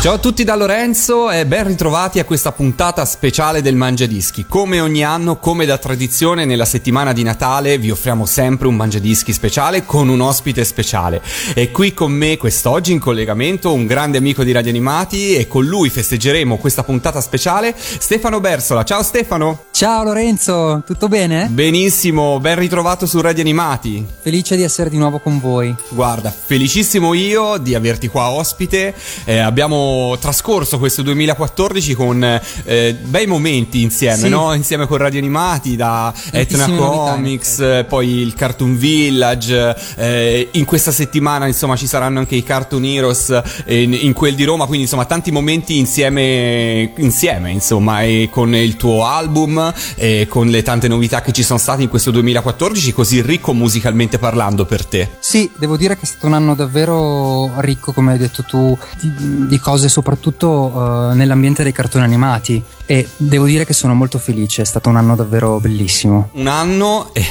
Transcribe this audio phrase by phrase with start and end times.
[0.00, 4.46] Ciao a tutti da Lorenzo e ben ritrovati a questa puntata speciale del Mangiadischi.
[4.48, 9.34] Come ogni anno, come da tradizione, nella settimana di Natale vi offriamo sempre un Mangiadischi
[9.34, 11.20] speciale con un ospite speciale.
[11.54, 15.66] E qui con me quest'oggi in collegamento un grande amico di Radio Animati e con
[15.66, 18.84] lui festeggeremo questa puntata speciale, Stefano Bersola.
[18.84, 19.69] Ciao Stefano!
[19.80, 21.46] Ciao Lorenzo, tutto bene?
[21.50, 24.04] Benissimo, ben ritrovato su Radio Animati.
[24.20, 25.74] Felice di essere di nuovo con voi.
[25.88, 28.94] Guarda, felicissimo io di averti qua ospite.
[29.24, 32.22] Eh, abbiamo trascorso questo 2014 con
[32.64, 34.28] eh, bei momenti insieme, Sì.
[34.28, 34.52] no?
[34.52, 39.74] Insieme con Radio Animati, da Etna novità, Comics, eh, poi il Cartoon Village.
[39.96, 43.30] eh, in questa settimana, insomma, ci saranno anche i Cartoon Heroes
[43.64, 44.66] eh, in, in quel di Roma.
[44.66, 50.62] Quindi, insomma, tanti momenti insieme, insieme, insomma, e con il tuo album, e con le
[50.62, 55.08] tante novità che ci sono state in questo 2014, così ricco musicalmente parlando per te.
[55.20, 59.46] Sì, devo dire che è stato un anno davvero ricco, come hai detto tu, di,
[59.46, 64.62] di cose soprattutto eh, nell'ambiente dei cartoni animati e devo dire che sono molto felice,
[64.62, 66.30] è stato un anno davvero bellissimo.
[66.32, 67.24] un anno eh,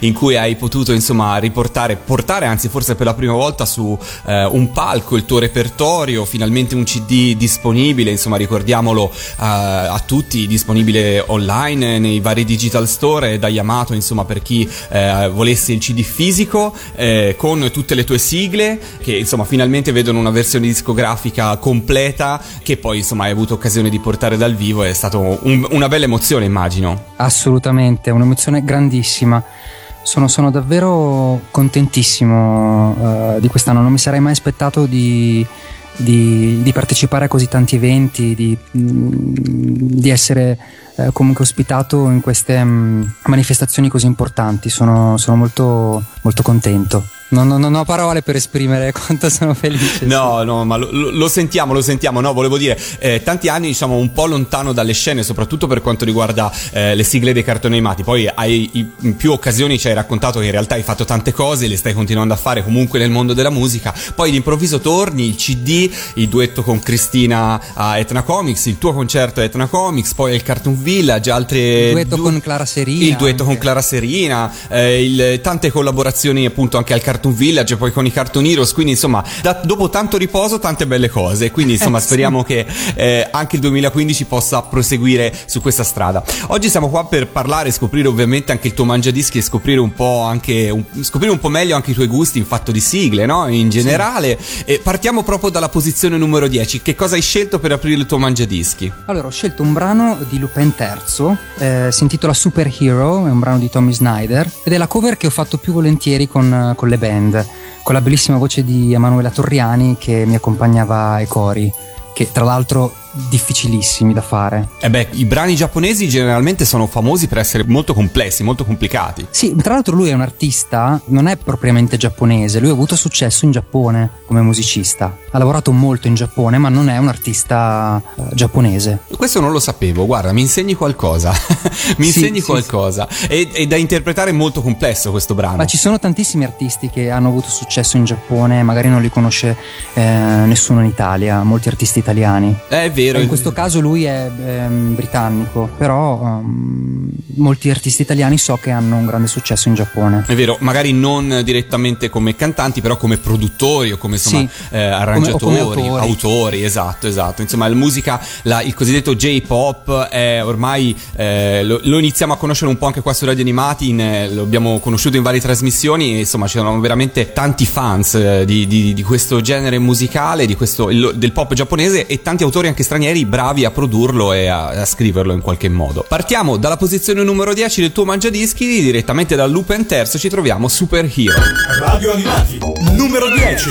[0.00, 4.44] in cui hai potuto insomma riportare, portare anzi forse per la prima volta su eh,
[4.44, 11.24] un palco il tuo repertorio, finalmente un CD disponibile, insomma ricordiamolo eh, a tutti, disponibile
[11.26, 16.02] online nei vari digital store e da Yamato insomma per chi eh, volesse il CD
[16.02, 22.40] fisico eh, con tutte le tue sigle che insomma finalmente vedono una versione discografica completa
[22.62, 26.04] che poi insomma hai avuto occasione di portare dal vivo, è stato un- una bella
[26.04, 27.04] emozione immagino.
[27.16, 29.42] Assolutamente, un'emozione grandissima.
[30.02, 35.44] Sono, sono davvero contentissimo eh, di quest'anno, non mi sarei mai aspettato di,
[35.96, 39.34] di- di partecipare a così tanti eventi, di, mm,
[39.98, 40.58] di essere
[40.96, 44.68] eh, comunque ospitato in queste mm, manifestazioni così importanti.
[44.68, 47.15] Sono, sono molto, molto contento.
[47.28, 50.04] Non, non- non ho parole per esprimere quanto sono felice.
[50.06, 52.20] No, no, ma lo, lo- sentiamo, lo sentiamo.
[52.20, 56.04] No, volevo dire, eh, tanti anni diciamo un po' lontano dalle scene, soprattutto per quanto
[56.04, 58.04] riguarda eh, le sigle dei cartoni animati.
[58.04, 61.32] Poi hai, i- in più occasioni ci hai raccontato che in realtà hai fatto tante
[61.32, 63.92] cose, le stai continuando a fare comunque nel mondo della musica.
[64.14, 69.40] Poi d'improvviso torni, il CD, il duetto con Cristina a Etna Comics, il tuo concerto
[69.40, 71.58] a Etna Comics, poi il Cartoon Village, altre...
[71.88, 73.04] Il duetto du- con Clara Serina.
[73.04, 73.62] Il duetto con anche.
[73.64, 78.44] Clara Serina, eh, il- tante collaborazioni appunto anche al Cartoon Village, poi con i Cartoon
[78.46, 82.06] Heroes, quindi insomma da- dopo tanto riposo tante belle cose, quindi insomma Eh, sì.
[82.06, 86.22] speriamo che eh, anche il 2015 possa proseguire su questa strada.
[86.48, 90.20] Oggi siamo qua per parlare, scoprire ovviamente anche il tuo mangiadischi e scoprire un po'
[90.22, 93.46] anche un, scoprire un po' meglio anche i tuoi gusti in fatto di sigle, no?
[93.48, 94.38] In generale.
[94.64, 96.82] E partiamo proprio dalla posizione numero 10.
[96.82, 98.92] Che cosa hai scelto per aprire il tuo mangiadischi?
[99.06, 103.58] Allora, ho scelto un brano di Lupin III, eh, si intitola Superhero, è un brano
[103.58, 106.98] di Tommy Snyder, ed è la cover che ho fatto più volentieri con, con le
[106.98, 107.05] band,
[107.82, 111.72] con la bellissima voce di Emanuela Torriani che mi accompagnava ai cori,
[112.12, 112.92] che tra l'altro
[113.28, 114.68] difficilissimi da fare.
[114.80, 119.26] Eh beh, i brani giapponesi generalmente sono famosi per essere molto complessi, molto complicati.
[119.30, 123.44] Sì, tra l'altro lui è un artista, non è propriamente giapponese, lui ha avuto successo
[123.44, 128.22] in Giappone come musicista, ha lavorato molto in Giappone, ma non è un artista eh,
[128.34, 129.00] giapponese.
[129.16, 131.32] Questo non lo sapevo, guarda, mi insegni qualcosa.
[131.98, 133.08] mi Sì, insegni sì, qualcosa.
[133.28, 135.56] E, è da interpretare molto complesso questo brano.
[135.56, 139.56] Ma ci sono tantissimi artisti che hanno avuto successo in Giappone, magari non li conosce
[139.94, 142.54] eh, nessuno in Italia, molti artisti italiani.
[142.68, 143.05] È vero.
[143.20, 148.96] In questo caso lui è ehm, britannico, però ehm, molti artisti italiani so che hanno
[148.96, 150.24] un grande successo in Giappone.
[150.26, 154.74] È vero, magari non direttamente come cantanti, però come produttori o come insomma Sì.
[154.76, 156.08] eh, arrangiatori, Come- come autori.
[156.10, 157.42] autori, esatto, esatto.
[157.42, 162.70] Insomma, la musica, la- il cosiddetto J-pop è ormai eh, lo, lo iniziamo a conoscere
[162.70, 166.14] un po' anche qua su Radio Animati, in, eh, lo abbiamo conosciuto in varie trasmissioni
[166.14, 170.54] e insomma ci sono veramente tanti fans eh, di, di- di questo genere musicale, di
[170.56, 172.94] questo, del pop giapponese e tanti autori anche stranieri
[173.26, 176.04] bravi a produrlo e a, a scriverlo in qualche modo.
[176.08, 181.34] Partiamo dalla posizione numero 10 del tuo mangiadischi, direttamente dal Lupin terzo ci troviamo Superhero.
[181.78, 182.58] Radio Animati,
[182.96, 183.70] numero 10.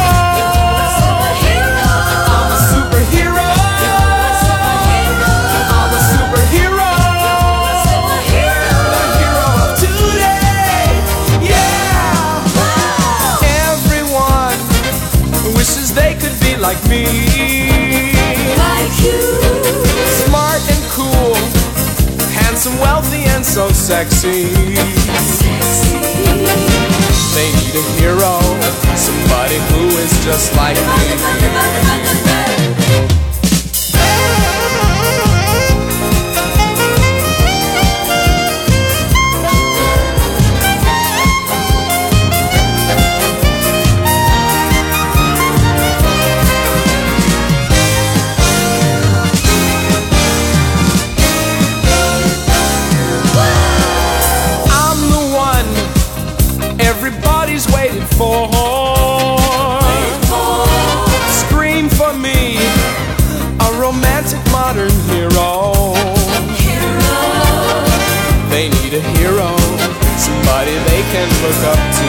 [16.75, 17.05] could be like me.
[20.23, 21.35] Smart and cool,
[22.31, 24.45] handsome, wealthy, and so sexy.
[27.33, 28.39] They need a hero,
[28.95, 32.60] somebody who is just like me.
[71.11, 72.00] Can look up to.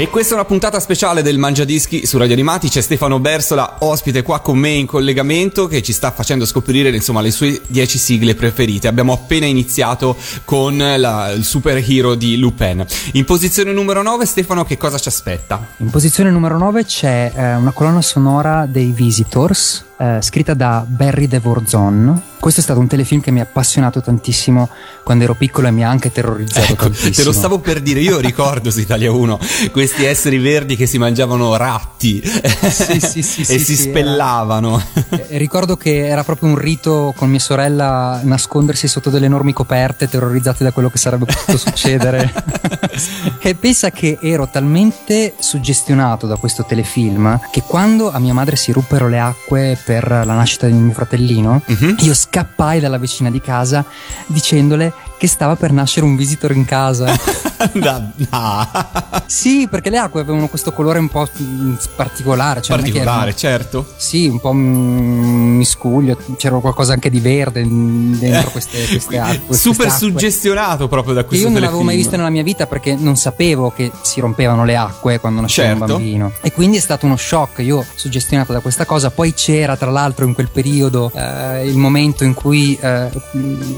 [0.00, 2.70] E questa è una puntata speciale del Mangiadischi su Radio Animati.
[2.70, 7.20] C'è Stefano Bersola, ospite qua con me in collegamento, che ci sta facendo scoprire insomma
[7.20, 8.88] le sue 10 sigle preferite.
[8.88, 10.16] Abbiamo appena iniziato
[10.46, 12.82] con la- il superhero di Lupin.
[13.12, 15.66] In posizione numero 9, Stefano, che cosa ci aspetta?
[15.76, 21.26] In posizione numero 9 c'è eh, una colonna sonora dei Visitors, eh, scritta da Barry
[21.26, 22.22] DeVorzon.
[22.40, 24.70] Questo è stato un telefilm che mi ha appassionato tantissimo
[25.04, 27.12] quando ero piccolo e mi ha anche terrorizzato Ecco, tantissimo.
[27.12, 29.38] te lo stavo per dire, io ricordo su Italia 1
[29.70, 32.22] questi esseri verdi che si mangiavano ratti
[32.70, 34.82] Sì, sì, sì, e si spellavano.
[35.10, 40.08] Eh, Ricordo che era proprio un rito con mia sorella nascondersi sotto delle enormi coperte,
[40.08, 42.32] terrorizzati da quello che sarebbe potuto succedere.
[43.42, 48.72] e pensa che ero talmente suggestionato da questo telefilm che quando a mia madre si
[48.72, 51.96] ruppero le acque per la nascita di mio fratellino, Mhm.
[52.02, 53.84] io scappai dalla vicina di casa
[54.26, 57.12] dicendole che stava per nascere un visitor in casa.
[57.74, 58.68] Da- no.
[59.26, 61.28] sì, perché le acque avevano questo colore un po'
[61.94, 62.62] particolare.
[62.62, 63.86] Cioè che erano- Particolare, certo.
[63.98, 69.40] sì, un po' miscuglio, c'era qualcosa anche di verde dentro queste, queste acque.
[69.48, 69.98] queste Super acque.
[69.98, 73.16] suggestionato proprio da Che questo io non l'avevo mai visto nella mia vita perché non
[73.16, 75.84] sapevo che si rompevano le acque quando nasceva Certo.
[75.84, 76.32] un bambino.
[76.40, 77.58] E quindi è stato uno shock.
[77.58, 79.10] Io suggestionato da questa cosa.
[79.10, 83.08] Poi c'era, tra l'altro, in quel periodo eh, il momento in cui eh,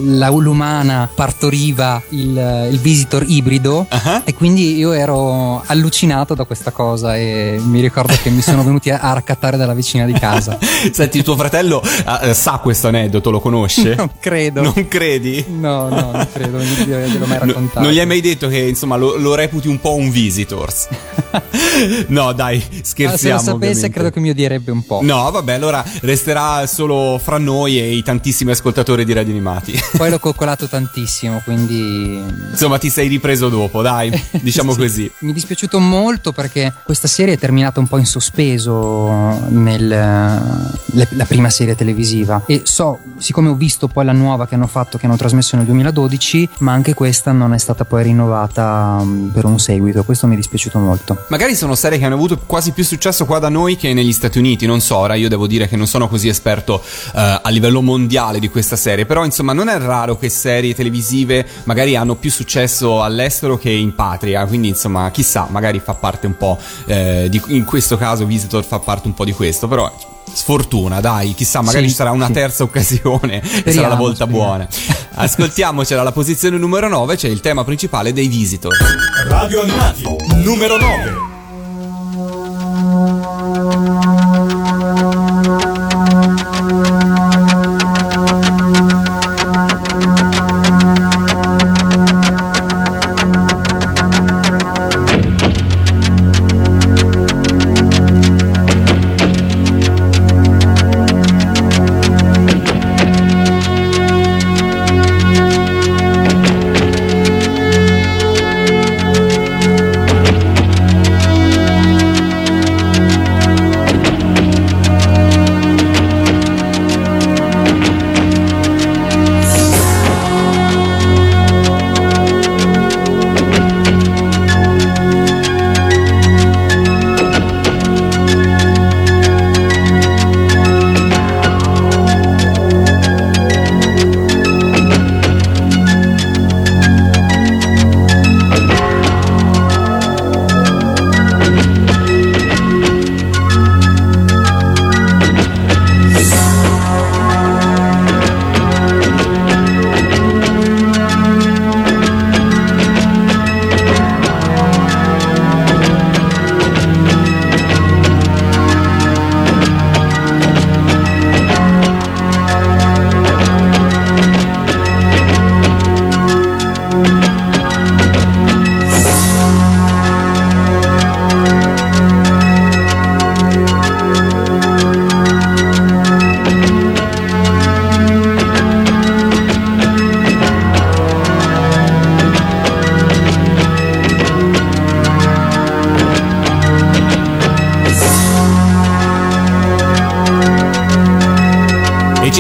[0.04, 3.86] la, l'umana partoriva il, il visitor ibrido.
[3.88, 4.22] Ah.
[4.24, 7.16] E quindi io ero allucinato da questa cosa.
[7.16, 10.58] E mi ricordo che mi sono venuti a, raccattare dalla vicina di casa.
[10.92, 11.82] Senti, tuo fratello
[12.22, 13.94] eh, sa questo aneddoto, lo conosce?
[13.94, 14.62] Non credo.
[14.62, 15.44] Non credi?
[15.48, 17.80] No, no, non credo di averlo mai No- raccontato.
[17.80, 20.88] non gli hai mai detto che insomma lo, lo reputi un po' un visitors?
[22.08, 23.36] no, dai, Ah, se scherziamo.
[23.36, 23.90] lo sapesse, ovviamente.
[23.90, 25.00] credo che mi odierebbe un po'.
[25.02, 29.80] No, vabbè, allora resterà solo fra noi e i tantissimi ascoltatori di Radio Animati.
[29.96, 32.22] Poi l'ho coccolato tantissimo, quindi.
[32.50, 34.10] Insomma, ti sei ripreso dopo, dai,
[34.40, 34.78] diciamo Sì.
[34.78, 35.12] così.
[35.20, 39.10] Mi è dispiaciuto molto perché questa serie è terminata un po' in sospeso
[39.48, 44.54] nel, le- la prima serie televisiva e so, siccome ho visto poi la nuova che
[44.54, 48.98] hanno fatto, che hanno trasmesso nel 2012, ma anche questa non è stata poi rinnovata
[49.02, 51.24] mm, per un seguito, questo mi è dispiaciuto molto.
[51.28, 54.38] Magari sono serie che hanno avuto quasi più successo qua da noi che negli Stati
[54.38, 56.82] Uniti, non so, ora io devo dire che non sono così esperto
[57.14, 61.10] eh, a livello mondiale di questa serie, però insomma non è raro che serie televisive
[61.64, 66.36] magari hanno più successo all'estero che in patria, quindi insomma chissà, magari fa parte un
[66.36, 69.92] po' eh, di, in questo caso Visitor fa parte un po' di questo, però
[70.32, 72.32] sfortuna, dai, chissà, magari Sì, ci sarà una sì.
[72.32, 74.44] terza occasione e sarà la Speriamo, volta speriamo.
[74.44, 74.68] buona.
[75.14, 78.72] Ascoltiamocela alla posizione numero 9, c'è il tema principale dei Visitor.
[79.26, 80.04] Radio Animati,
[80.42, 81.30] numero 9.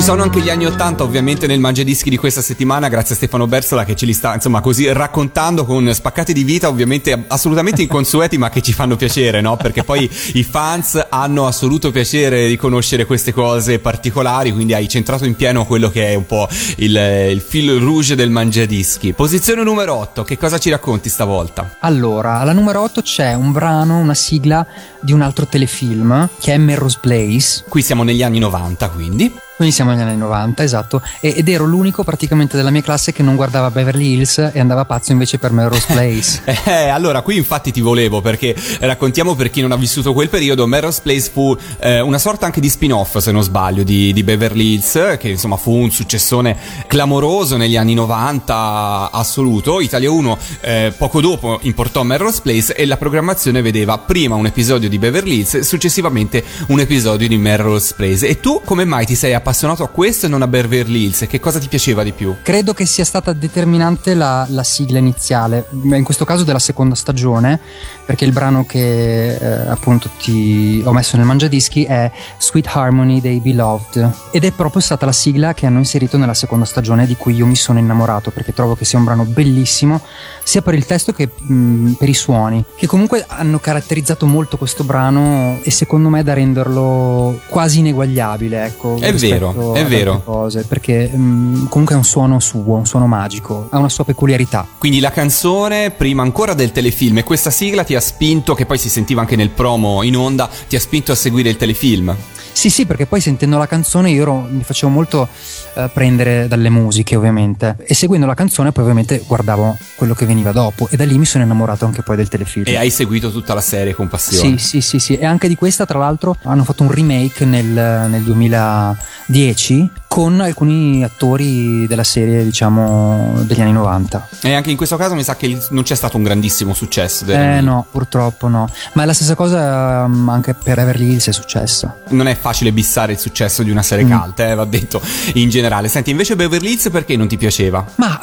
[0.02, 3.46] Ci sono anche gli anni 80 ovviamente nel Mangiadischi di questa settimana grazie a Stefano
[3.46, 8.36] Bersola che ce li sta insomma così raccontando con spaccati di vita ovviamente assolutamente inconsueti
[8.36, 9.56] ma che ci fanno piacere no?
[9.56, 15.24] Perché poi i fans hanno assoluto piacere di conoscere queste cose particolari quindi hai centrato
[15.24, 16.96] in pieno quello che è un po' il,
[17.30, 19.12] il fil rouge del Mangiadischi.
[19.12, 21.76] Posizione numero 8, che cosa ci racconti stavolta?
[21.78, 24.66] Allora, alla numero 8 c'è un brano, una sigla
[25.00, 27.64] di un altro telefilm che è Melrose Place.
[27.68, 29.41] Qui siamo negli anni 90 quindi.
[29.62, 31.00] Quindi siamo negli anni 90, esatto.
[31.20, 35.12] Ed ero l'unico praticamente della mia classe che non guardava Beverly Hills e andava pazzo
[35.12, 36.42] invece per Melrose Place.
[36.72, 40.66] Eh, allora qui infatti ti volevo perché raccontiamo per chi non ha vissuto quel periodo,
[40.66, 44.74] Melrose Place fu eh, una sorta anche di spin-off se non sbaglio di, di Beverly
[44.74, 49.80] Hills che insomma fu un successone clamoroso negli anni 90 assoluto.
[49.80, 54.88] Italia 1 eh, poco dopo importò Melrose Place e la programmazione vedeva prima un episodio
[54.88, 58.26] di Beverly Hills successivamente un episodio di Melrose Place.
[58.26, 59.51] E tu come mai ti sei appassionato
[59.84, 61.26] a questo e non a Beverly Hills?
[61.28, 62.36] Che cosa ti piaceva di più?
[62.42, 67.60] Credo che sia stata determinante la, la sigla iniziale, in questo caso della seconda stagione,
[68.04, 73.40] perché il brano che eh, appunto ti ho messo nel mangiadischi è Sweet Harmony dei
[73.40, 77.34] Beloved ed è proprio stata la sigla che hanno inserito nella seconda stagione di cui
[77.34, 80.00] io mi sono innamorato perché trovo che sia un brano bellissimo
[80.42, 84.84] sia per il testo che mh, per i suoni, che comunque hanno caratterizzato molto questo
[84.84, 88.98] brano e secondo me da renderlo quasi ineguagliabile, ecco.
[88.98, 89.12] È
[89.50, 90.22] vero, è vero.
[90.24, 94.66] Cose, perché mh, comunque è un suono suo, un suono magico, ha una sua peculiarità.
[94.78, 98.78] Quindi la canzone, prima ancora del telefilm, e questa sigla ti ha spinto, che poi
[98.78, 102.14] si sentiva anche nel promo in onda, ti ha spinto a seguire il telefilm.
[102.52, 105.28] Sì, sì, perché poi sentendo la canzone io ero- mi facevo molto
[105.74, 107.76] eh, prendere dalle musiche, ovviamente.
[107.86, 110.86] E seguendo la canzone, poi ovviamente guardavo quello che veniva dopo.
[110.90, 112.64] E da lì mi sono innamorato anche poi del telefilm.
[112.66, 114.58] E hai seguito tutta la serie con passione.
[114.58, 115.16] Sì, sì, sì, sì.
[115.16, 121.02] E anche di questa, tra l'altro, hanno fatto un remake nel, nel 2010 con alcuni
[121.02, 124.28] attori della serie, diciamo, degli anni 90.
[124.42, 127.24] E anche in questo caso mi sa che non c'è stato un grandissimo successo.
[127.24, 128.68] Eh no, purtroppo no.
[128.92, 131.96] Ma è la stessa cosa um, anche per Everly Hills è successa.
[132.10, 134.10] Non è facile bissare il successo di una serie Mm.
[134.20, 135.00] cult, eh, va detto
[135.34, 135.88] in generale.
[135.88, 137.82] Senti, invece Beverly Hills perché non ti piaceva?
[137.94, 138.20] Ma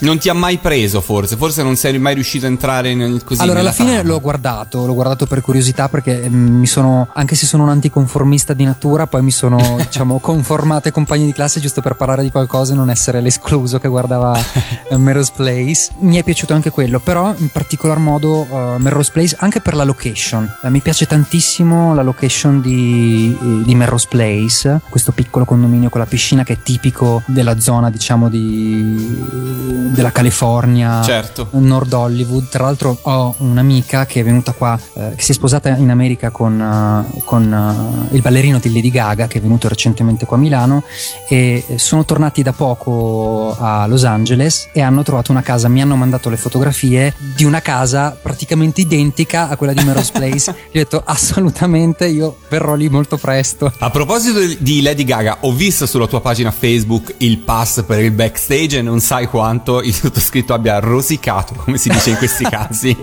[0.00, 1.36] Non ti ha mai preso, forse?
[1.36, 3.40] Forse non sei mai riuscito a entrare nel così.
[3.40, 4.08] allora, alla fine trama.
[4.08, 8.52] l'ho guardato, l'ho guardato per curiosità perché mm, mi sono, anche se sono un anticonformista
[8.52, 12.30] di natura, poi mi sono, diciamo, conformato ai compagni di classe giusto per parlare di
[12.30, 14.36] qualcosa e non essere l'escluso che guardava
[14.90, 15.90] eh, Melrose Place.
[15.98, 19.84] Mi è piaciuto anche quello, però in particolar modo eh, Melrose Place anche per la
[19.84, 20.50] location.
[20.62, 26.06] Eh, mi piace tantissimo la location di, di Melrose Place, questo piccolo condominio con la
[26.06, 31.48] piscina che è tipico della zona, diciamo, di della California, Certo.
[31.52, 32.48] Nord Hollywood.
[32.48, 36.30] Tra l'altro ho un'amica che è venuta qua, eh, che si è sposata in America
[36.30, 40.40] con, eh, con, eh, il ballerino di Lady Gaga, che è venuto recentemente qua a
[40.40, 40.82] Milano,
[41.28, 45.96] e sono tornati da poco a Los Angeles e hanno trovato una casa, mi hanno
[45.96, 50.54] mandato le fotografie di una casa praticamente identica a quella di Melrose Place.
[50.70, 53.72] Gli ho detto assolutamente, io verrò lì molto presto.
[53.78, 58.10] A proposito di Lady Gaga, ho visto sulla tua pagina Facebook il pass per il
[58.10, 62.96] backstage e non sai quanto il sottoscritto abbia rosicato, come si dice in questi casi.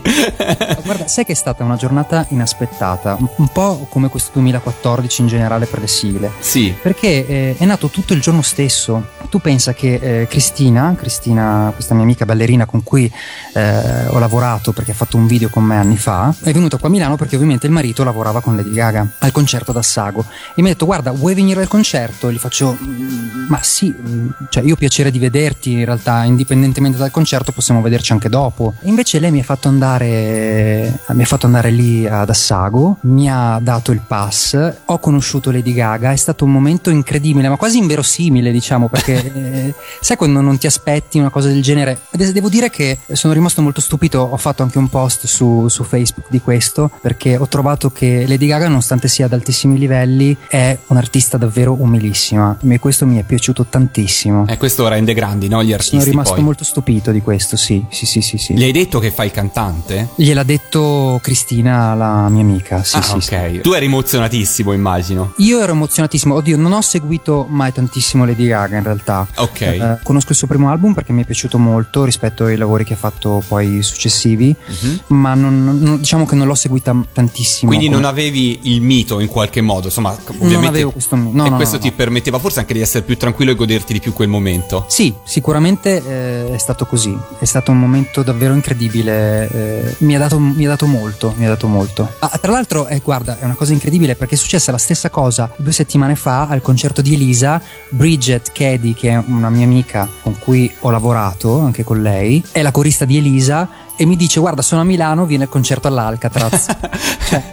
[0.83, 5.65] Guarda, sai che è stata una giornata inaspettata, un- po' come questo 2014 in generale
[5.65, 6.31] per le sigle.
[6.39, 6.73] sì.
[6.81, 9.17] Perché eh, è nato tutto il giorno stesso.
[9.29, 13.11] Tu pensa che eh, Cristina, Cristina, questa mia amica ballerina con cui
[13.53, 16.87] eh, ho lavorato perché ha fatto un video con me anni fa, è venuta qua
[16.87, 20.69] a Milano perché ovviamente il marito lavorava con Lady Gaga al concerto d'Assago e mi
[20.69, 22.27] ha detto guarda vuoi venire al concerto?
[22.29, 26.23] E gli faccio "Mm, ma sì, mm, cioè io ho piacere di vederti in realtà
[26.23, 26.57] indipendentemente
[26.97, 28.73] dal concerto possiamo vederci anche dopo.
[28.81, 33.29] E invece lei mi ha fatto andare, mi ha fatto andare lì ad Assago, mi
[33.29, 37.77] ha dato il pass, ho conosciuto Lady Gaga, è stato un momento incredibile, ma quasi
[37.77, 41.99] inverosimile, diciamo, perché eh, sai quando non ti aspetti una cosa del genere?
[42.11, 46.27] Devo dire che sono rimasto molto stupito, ho fatto anche un post su, su Facebook
[46.29, 51.37] di questo, perché ho trovato che Lady Gaga, nonostante sia ad altissimi livelli, è un'artista
[51.37, 52.57] davvero umilissima.
[52.67, 54.45] E questo mi è piaciuto tantissimo.
[54.47, 55.61] E questo rende grandi, no?
[55.61, 56.45] Gli Sono artisti rimasto poi.
[56.45, 58.37] molto stupito di questo, sì, sì, sì, sì.
[58.37, 58.53] sì.
[58.55, 60.09] Gli hai detto che fai il cantante?
[60.15, 62.83] Gliel'ha detto Cristina, la mia amica.
[62.83, 63.49] Sì, ah, sì, ok.
[63.51, 63.59] sì.
[63.61, 65.33] Tu eri emozionatissimo, immagino.
[65.37, 66.35] Io ero emozionatissimo.
[66.35, 69.27] Oddio, non ho seguito mai tantissimo Lady Gaga in realtà.
[69.35, 69.61] Ok.
[69.61, 72.93] Eh, conosco il suo primo album perché mi è piaciuto molto rispetto ai lavori che
[72.93, 74.99] ha fatto poi successivi, Mhm.
[75.07, 77.69] ma non- non- diciamo che non l'ho seguita tantissimo.
[77.71, 80.67] Quindi non come- avevi il mito in qualche modo, insomma, ovviamente.
[80.67, 83.17] avevo questo mi- no, e no, questo no, ti permetteva forse anche di essere più
[83.17, 84.85] tranquillo e goderti di più quel momento.
[84.87, 87.17] Sì, sicuramente eh, è stato così.
[87.39, 89.49] È stato un momento davvero incredibile.
[89.49, 91.33] eh, mi, ha dato, mi ha dato molto.
[91.37, 92.11] Mi ha dato molto.
[92.19, 95.51] Ah, tra l'altro, eh, guarda, è una cosa incredibile perché è successa la stessa cosa
[95.57, 97.61] due settimane fa al concerto di Elisa.
[97.89, 102.61] Bridget Cady, che è una mia amica con cui ho lavorato anche con lei, è
[102.61, 103.87] la corista di Elisa.
[104.01, 106.67] E mi dice: Guarda, sono a Milano, viene al concerto all'Alcatraz.
[107.29, 107.43] Cioè,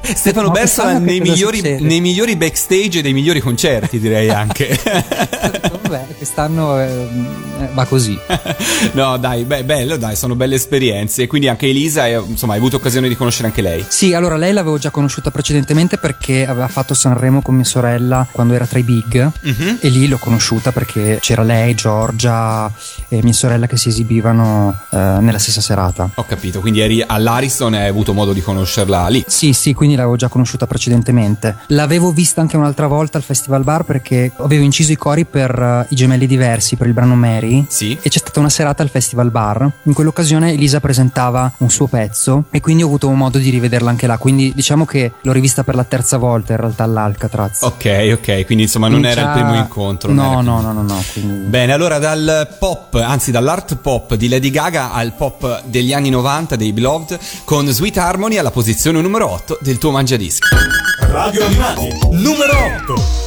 [0.00, 4.76] Stefano Bersola nei nei migliori backstage e dei migliori concerti, direi anche.
[4.84, 7.08] Vabbè, quest'anno eh,
[7.72, 8.18] va così.
[8.92, 11.28] no, dai, beh, bello, dai, sono belle esperienze.
[11.28, 13.84] Quindi anche Elisa, eh, insomma, hai avuto occasione di conoscere anche lei.
[13.86, 18.54] Sì, allora lei l'avevo già conosciuta precedentemente perché aveva fatto Sanremo con mia sorella quando
[18.54, 19.78] era tra i big Mhm.
[19.80, 22.70] e lì l'ho conosciuta perché c'era lei, Giorgia
[23.08, 25.73] e mia sorella che si esibivano eh, nella stessa serata.
[26.14, 29.24] Ho capito, quindi eri all'Ariston e hai avuto modo di conoscerla lì.
[29.26, 31.56] Sì, sì, quindi l'avevo già conosciuta precedentemente.
[31.68, 35.86] L'avevo vista anche un'altra volta al Festival Bar perché avevo inciso i cori per eh,
[35.90, 37.64] i gemelli diversi, per il brano Mary.
[37.68, 37.96] Sì.
[38.00, 39.70] E c'è stata una serata al Festival Bar.
[39.84, 44.06] In quell'occasione Elisa presentava un suo pezzo e quindi ho avuto modo di rivederla anche
[44.06, 44.18] là.
[44.18, 47.62] Quindi diciamo che l'ho rivista per la terza volta in realtà all'Alcatraz.
[47.62, 50.12] Ok, ok, quindi insomma non era il Già- primo incontro.
[50.12, 51.04] No, era no, quindi- no, no, no.
[51.12, 51.46] Quindi...
[51.48, 56.56] Bene, allora dal pop, anzi dall'art pop di Lady Gaga al pop degli anni 90
[56.56, 60.48] dei Beloved con Sweet Harmony alla posizione numero 8 del tuo mangiadischi.
[61.00, 62.52] Radio Animati, numero
[62.86, 63.23] 8.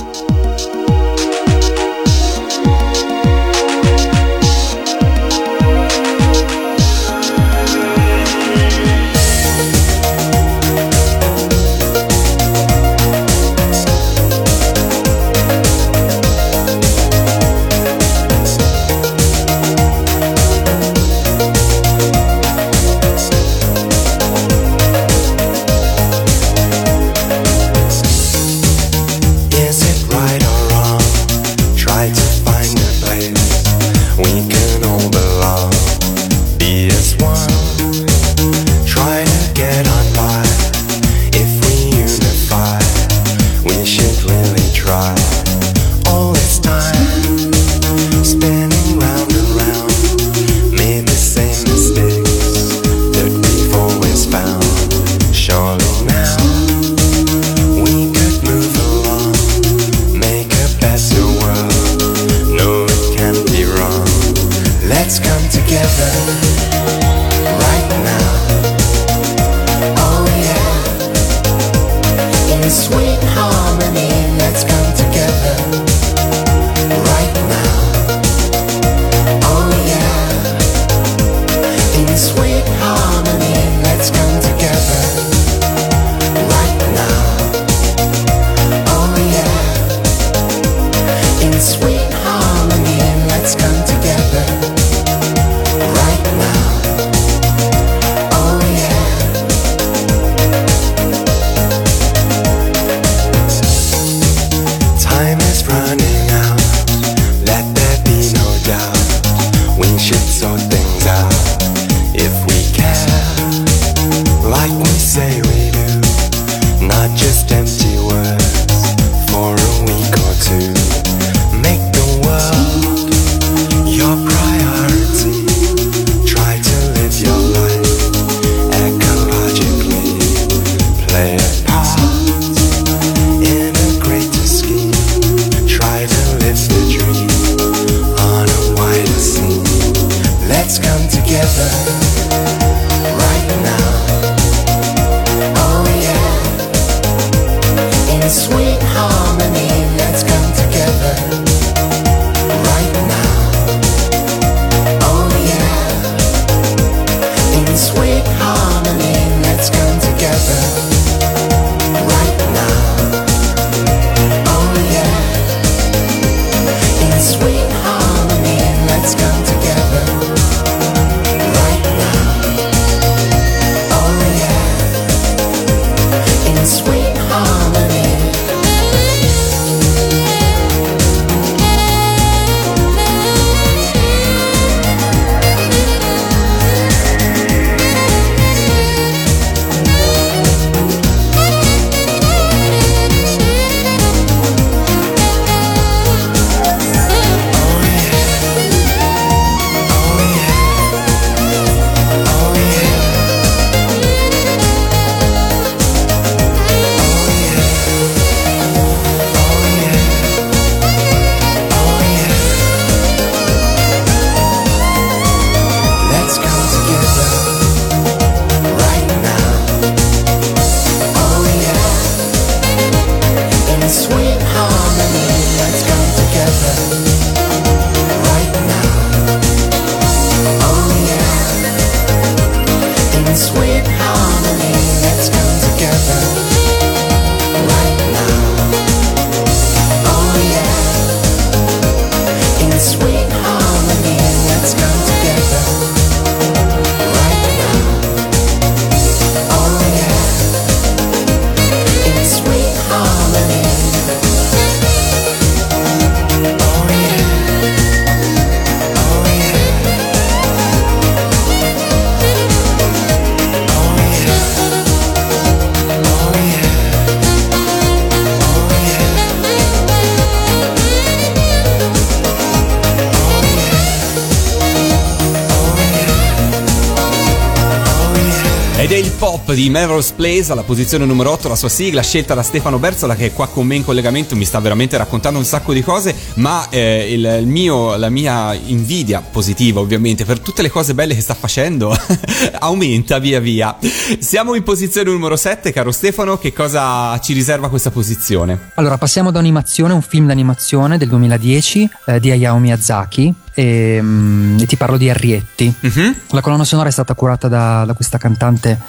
[279.48, 283.16] Pop di Melrose Place alla posizione numero 8, la sua sigla scelta da Stefano Berzola
[283.16, 286.14] che è qua con me in collegamento, mi sta veramente raccontando un sacco di cose,
[286.36, 291.22] ma eh, il mio, la mia invidia positiva ovviamente per tutte le cose belle che
[291.22, 291.96] sta facendo
[292.60, 293.78] aumenta via via.
[294.20, 298.72] Siamo in posizione numero 7, caro Stefano, che cosa ci riserva questa posizione?
[298.76, 303.34] Allora, passiamo da animazione, un film d'animazione del 2010 eh, di Hayao Miyazaki.
[303.60, 305.74] E, mm, e ti parlo di Arrietti.
[305.80, 306.16] Mhm.
[306.30, 308.80] La colonna sonora è stata curata da, da questa cantante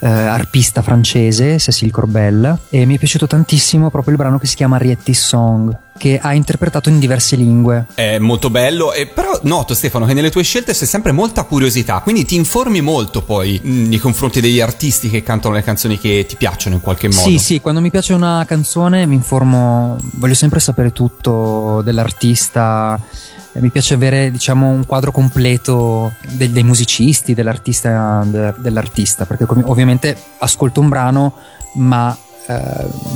[0.00, 4.56] eh, arpista francese, Cécile Corbel, e mi è piaciuto tantissimo proprio il brano che si
[4.56, 7.86] chiama Arrietti's Song, che ha interpretato in diverse lingue.
[7.94, 12.00] È molto bello, e però noto Stefano che nelle tue scelte c'è sempre molta curiosità,
[12.00, 16.26] quindi ti informi molto poi mh, nei confronti degli artisti che cantano le canzoni che
[16.28, 17.22] ti piacciono in qualche modo.
[17.22, 23.00] Sì, sì, quando mi piace una canzone mi informo, voglio sempre sapere tutto dell'artista.
[23.52, 30.16] Mi piace avere, diciamo, un quadro completo de- dei musicisti, dell'artista, de- dell'artista, perché ovviamente
[30.38, 31.34] ascolto un brano,
[31.74, 32.16] ma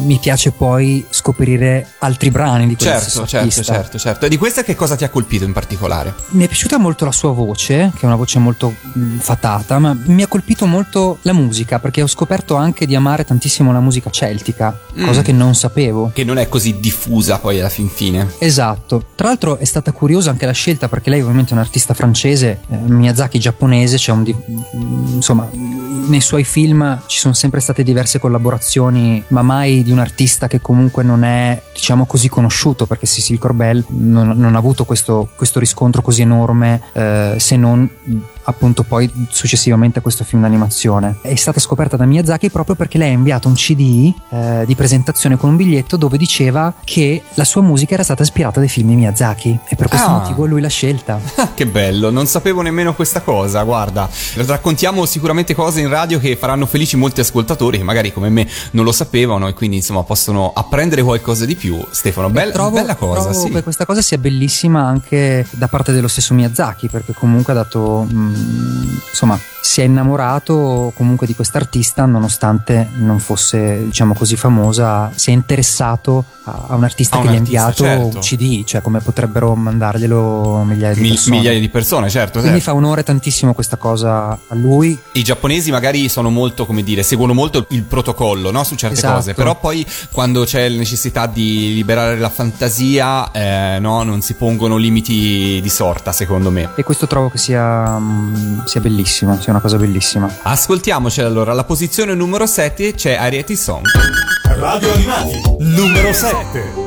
[0.04, 4.26] mi piace poi scoprire altri brani di quello stesso Certo, certo, certo, certo.
[4.26, 6.14] E di questa che cosa ti ha colpito in particolare?
[6.30, 9.96] Mi è piaciuta molto la sua voce, che è una voce molto mh, fatata, ma
[10.06, 14.10] mi ha colpito molto la musica, perché ho scoperto anche di amare tantissimo la musica
[14.10, 15.24] celtica, cosa Mm.
[15.24, 16.10] che non sapevo.
[16.12, 18.28] Che non è così diffusa poi alla fin fine.
[18.38, 21.94] Esatto, tra l'altro è stata curiosa anche la scelta perché lei ovviamente è un artista
[21.94, 25.48] francese, eh, Miyazaki giapponese, c'è un di- mm, insomma
[26.06, 30.60] nei suoi film ci sono sempre state diverse collaborazioni, ma mai di un artista che
[30.60, 35.58] comunque non è diciamo così conosciuto perché Cecil Corbel non, non ha avuto questo, questo
[35.58, 37.88] riscontro così enorme eh, se non
[38.44, 41.18] appunto poi successivamente a questo film d'animazione.
[41.22, 45.36] È stata scoperta da Miyazaki proprio perché lei ha inviato un CD eh, di presentazione
[45.36, 48.96] con un biglietto dove diceva che la sua musica era stata ispirata dai film di
[48.96, 50.18] Miyazaki e per questo Ah.
[50.18, 51.18] motivo lui l'ha scelta.
[51.54, 53.62] che bello, non sapevo nemmeno questa cosa.
[53.62, 54.08] Guarda,
[54.46, 58.84] raccontiamo sicuramente cose in radio che faranno felici molti ascoltatori che magari come me non
[58.84, 61.82] lo sapevano e quindi insomma possono apprendere qualcosa di più.
[61.90, 63.50] Stefano, bel- trovo, bella cosa, trovo sì.
[63.52, 68.06] che questa cosa sia bellissima anche da parte dello stesso Miyazaki perché comunque ha dato
[68.10, 75.30] mm, insomma si è innamorato comunque di quest'artista nonostante non fosse diciamo così famosa si
[75.30, 78.16] è interessato a, un artista A un che gli ha artista, inviato certo.
[78.16, 82.40] un CD cioè come potrebbero mandarglielo migliaia di Mil- persone migliaia di persone, certo.
[82.40, 82.72] quindi certo.
[82.72, 87.32] fa onore tantissimo questa cosa a lui I giapponesi magari sono molto, come dire, seguono
[87.32, 88.64] molto il protocollo no?
[88.64, 89.14] su certe Esatto.
[89.14, 94.34] cose, però poi quando c'è la necessità di liberare la fantasia, eh, no, non si
[94.34, 96.70] pongono limiti di sorta, secondo me.
[96.74, 98.23] e questo trovo che sia, mm,
[98.64, 103.84] sia bellissimo sia una cosa bellissima Ascoltiamoci allora, alla posizione numero 7 c'è Arieti Song.
[104.44, 106.83] Radio Animati, numero 7.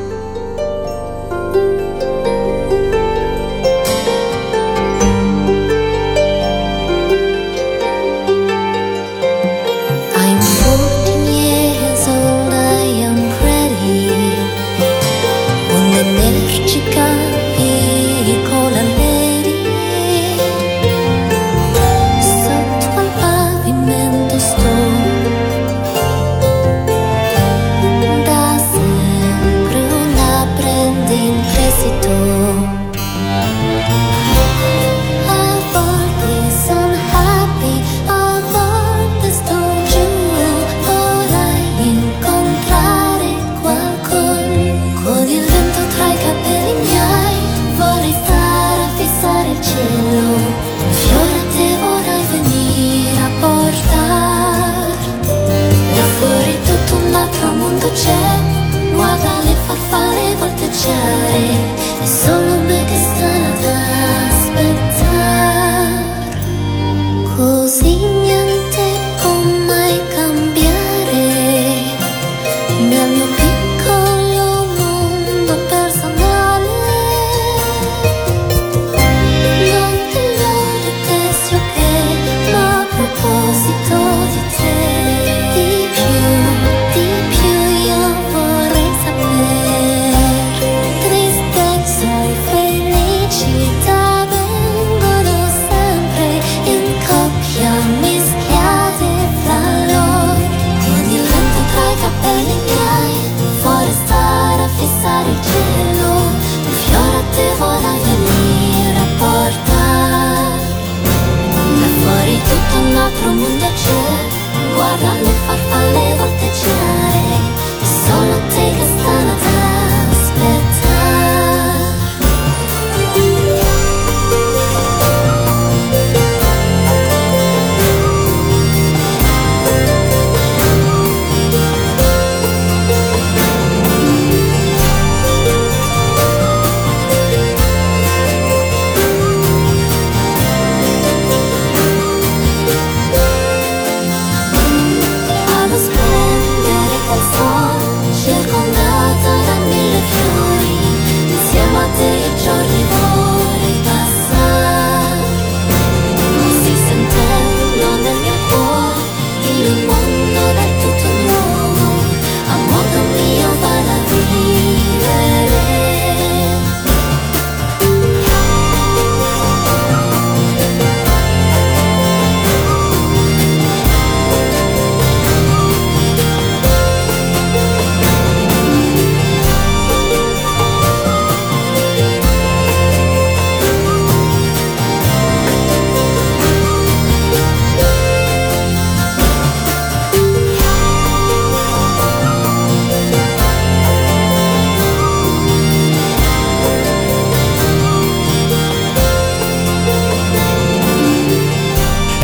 [62.08, 62.37] So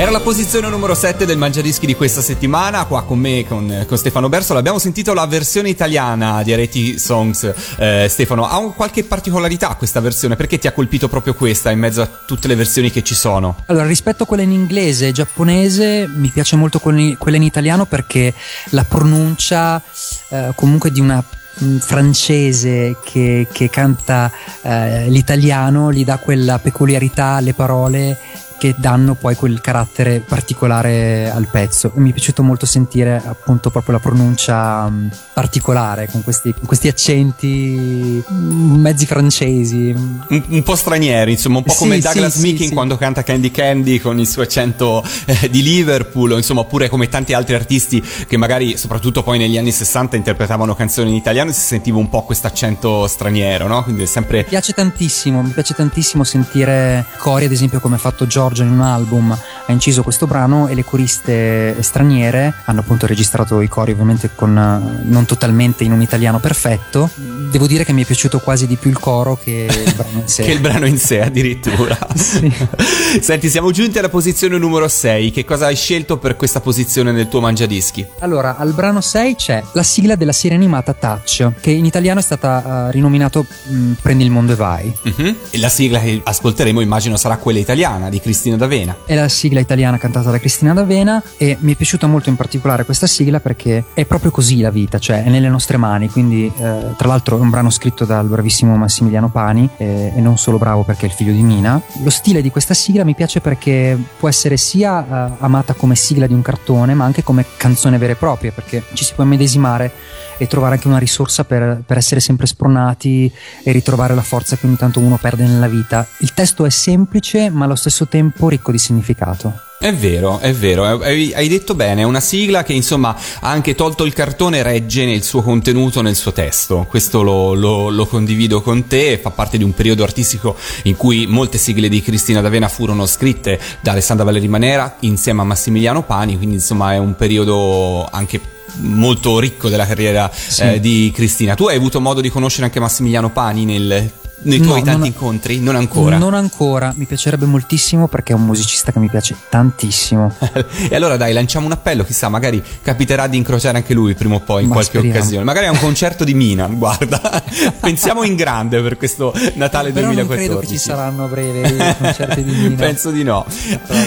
[0.03, 3.97] Era la posizione numero 7 del Mangiadischi di questa settimana, qua con me, con, con
[3.97, 4.59] Stefano Bersola.
[4.59, 7.49] Abbiamo sentito la versione italiana di Areti Songs.
[7.77, 10.35] Eh, Stefano, ha un- qualche particolarità questa versione?
[10.35, 13.55] Perché ti ha colpito proprio questa in mezzo a tutte le versioni che ci sono?
[13.67, 18.33] Allora, rispetto a quella in inglese e giapponese, mi piace molto quella in italiano perché
[18.71, 19.81] la pronuncia
[20.27, 21.23] eh, comunque di una
[21.63, 24.29] mm, francese che, che canta
[24.63, 28.17] eh, l'italiano gli dà quella peculiarità alle parole
[28.63, 31.91] che danno poi quel carattere particolare al pezzo.
[31.95, 38.23] Mi è piaciuto molto sentire appunto proprio la pronuncia mh, particolare con questi, questi accenti
[38.25, 38.33] mh,
[38.79, 39.93] mezzi francesi.
[39.93, 42.73] Un, un po' stranieri, insomma, un po' come sì, Douglas sì, Meeking sì.
[42.73, 47.33] quando canta Candy Candy con il suo accento eh, di Liverpool, insomma, oppure come tanti
[47.33, 51.65] altri artisti che magari, soprattutto poi negli anni 60, interpretavano canzoni in italiano e si
[51.65, 53.83] sentiva un po' questo accento straniero, no?
[53.83, 57.99] Quindi è sempre Mi piace tantissimo, mi piace tantissimo sentire cori, ad esempio come ha
[57.99, 63.07] fatto Giorgio in un album, ha inciso questo brano e le coriste straniere hanno appunto
[63.07, 67.09] registrato i cori ovviamente con eh, non totalmente in un italiano perfetto.
[67.15, 70.27] Devo dire che mi è piaciuto quasi di più il coro che il brano in
[70.29, 70.43] sé.
[70.43, 71.97] che il brano in sé addirittura.
[72.13, 72.51] Sì.
[73.19, 75.31] Senti, siamo giunti alla posizione numero 6.
[75.31, 78.05] Che cosa hai scelto per questa posizione nel tuo mangiadischi?
[78.19, 82.23] Allora, al brano 6 c'è la sigla della serie animata Touch, che in italiano è
[82.23, 84.93] stata eh, rinominato mh, Prendi il mondo e vai.
[85.03, 85.35] Mhm.
[85.49, 88.97] E la sigla che ascolteremo immagino sarà quella italiana di Cristina D'Avena.
[89.05, 92.83] È la sigla italiana cantata da Cristina D'Avena e mi è piaciuta molto in particolare
[92.83, 96.93] questa sigla perché è proprio così la vita, cioè è nelle nostre mani, quindi eh,
[96.97, 100.83] tra l'altro è un brano scritto dal bravissimo Massimiliano Pani eh, e non solo bravo
[100.83, 101.81] perché è il figlio di Mina.
[102.03, 106.27] Lo stile di questa sigla mi piace perché può essere sia eh, amata come sigla
[106.27, 109.91] di un cartone ma anche come canzone vera e propria perché ci si può immedesimare
[110.37, 113.31] e trovare anche una risorsa per, per essere sempre spronati
[113.63, 116.05] e ritrovare la forza che ogni tanto uno perde nella vita.
[116.19, 119.59] Il testo è semplice ma allo stesso tempo ricco di significato.
[119.83, 123.09] È vero, è vero, hai hai detto bene, è una sigla che insomma
[123.41, 126.85] ha anche tolto il cartone, regge nel suo contenuto, nel suo testo.
[126.87, 131.27] Questo lo, lo- lo condivido con te, fa parte di un periodo artistico in cui
[131.27, 136.37] molte sigle di Cristina D'Avena furono scritte da Alessandra Valeri Manera insieme a Massimiliano Pani,
[136.37, 138.39] quindi insomma è un periodo anche
[138.75, 141.55] molto ricco della carriera eh, di Cristina.
[141.55, 144.09] Tu hai avuto modo di conoscere anche Massimiliano Pani nel-
[144.43, 145.59] nei No, tuoi tanti non- incontri?
[145.59, 146.17] Non ancora.
[146.17, 150.33] Non ancora, mi piacerebbe moltissimo perché è un musicista che mi piace tantissimo.
[150.89, 154.39] E allora dai, lanciamo un appello, chissà, magari capiterà di incrociare anche lui prima o
[154.41, 155.17] poi in Ma qualche speriamo.
[155.19, 155.43] occasione.
[155.43, 157.43] Magari a un concerto di Mina, guarda.
[157.79, 160.35] Pensiamo in grande per questo Natale Però non 2014.
[160.47, 162.75] credo che ci saranno a breve i concerti di Mina.
[162.75, 163.45] Penso di no.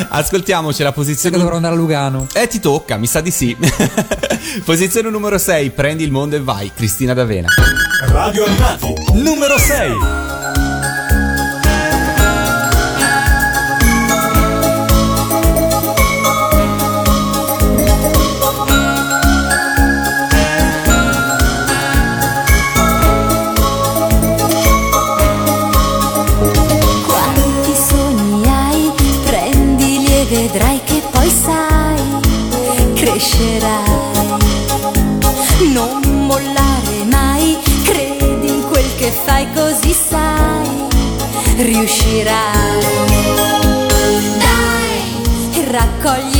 [0.08, 2.26] Ascoltiamoci la posizione dovrò andare a Lugano.
[2.34, 3.56] Eh, ti tocca, mi sa di sì.
[4.64, 7.48] Posizione numero 6, prendi il mondo e vai, Cristina D'Avena.
[8.12, 10.35] Radio Animati, numero 6.
[41.56, 42.80] Riuscirai.
[44.38, 46.35] Dai, raccogli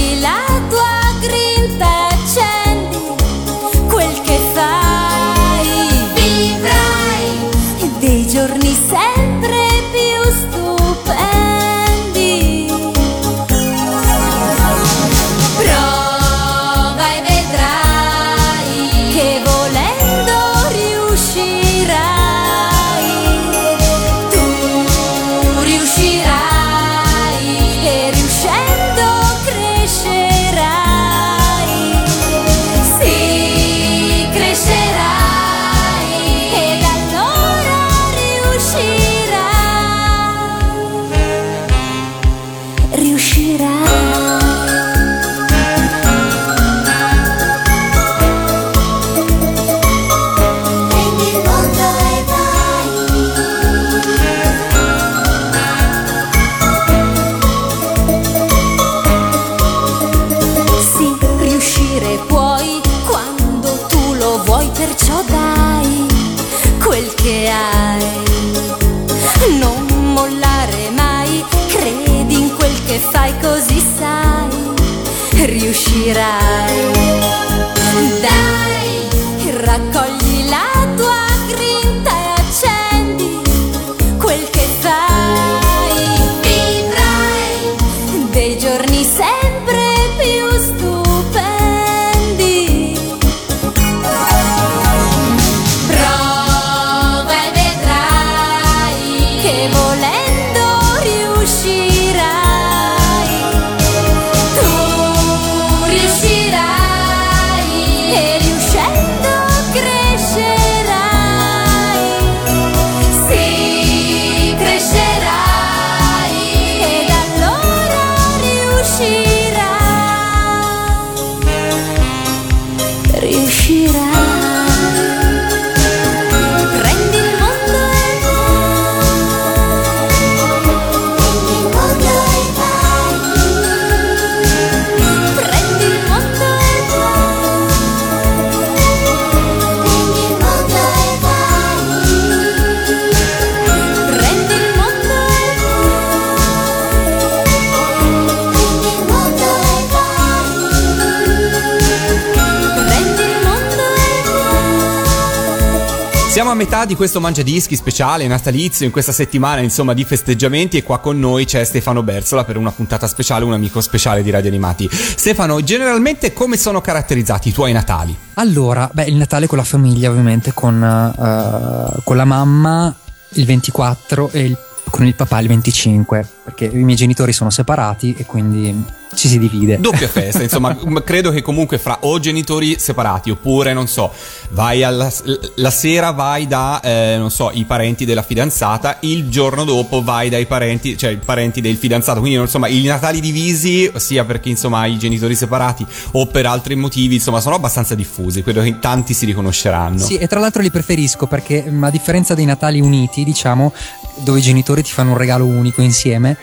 [156.86, 161.18] di questo Mangia Dischi speciale natalizio in questa settimana insomma di festeggiamenti e qua con
[161.18, 164.88] noi c'è Stefano Berzola per una puntata speciale, un amico speciale di Radio Animati.
[164.90, 168.16] Stefano, generalmente come sono caratterizzati i tuoi Natali?
[168.34, 172.94] Allora, beh, il Natale con la famiglia, ovviamente, con, eh, con la mamma
[173.30, 174.56] il 24 e il-
[174.88, 178.84] con il papà il 25, perché i miei genitori sono separati e quindi
[179.16, 179.78] ci si divide.
[179.80, 184.12] Doppia festa, insomma, credo che comunque fra o genitori separati oppure, non so,
[184.50, 185.10] vai alla
[185.56, 190.28] la sera vai da, eh, non so, i parenti della fidanzata, il giorno dopo vai
[190.28, 194.80] dai parenti, cioè i parenti del fidanzato, quindi insomma i Natali divisi, sia perché insomma
[194.80, 199.14] hai i genitori separati o per altri motivi, insomma sono abbastanza diffusi, credo che tanti
[199.14, 199.98] si riconosceranno.
[199.98, 203.72] Sì, e tra l'altro li preferisco perché mm, a differenza dei Natali uniti, diciamo,
[204.18, 206.36] dove i genitori ti fanno un regalo unico insieme,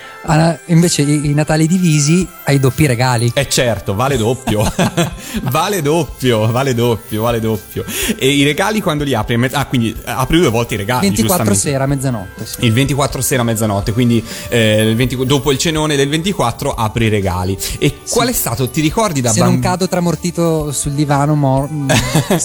[0.68, 3.32] invece i, i Natali divisi hai doppi regali.
[3.34, 4.64] Eh certo, vale doppio.
[5.44, 7.84] vale doppio, vale doppio, vale doppio.
[8.18, 9.40] E i regali quando li apri?
[9.52, 11.02] Ah, quindi apri due volte i regali.
[11.08, 11.60] 24 giustamente.
[11.60, 12.46] sera, mezzanotte.
[12.46, 12.66] Sì.
[12.66, 17.10] Il 24 sera mezzanotte, quindi eh, il 20 dopo il cenone del 24 apri i
[17.10, 17.58] regali.
[17.80, 18.70] E qual è stato?
[18.70, 19.70] Ti ricordi da Se non bambino?
[19.72, 21.90] cado tramortito sul divano, mor- mm,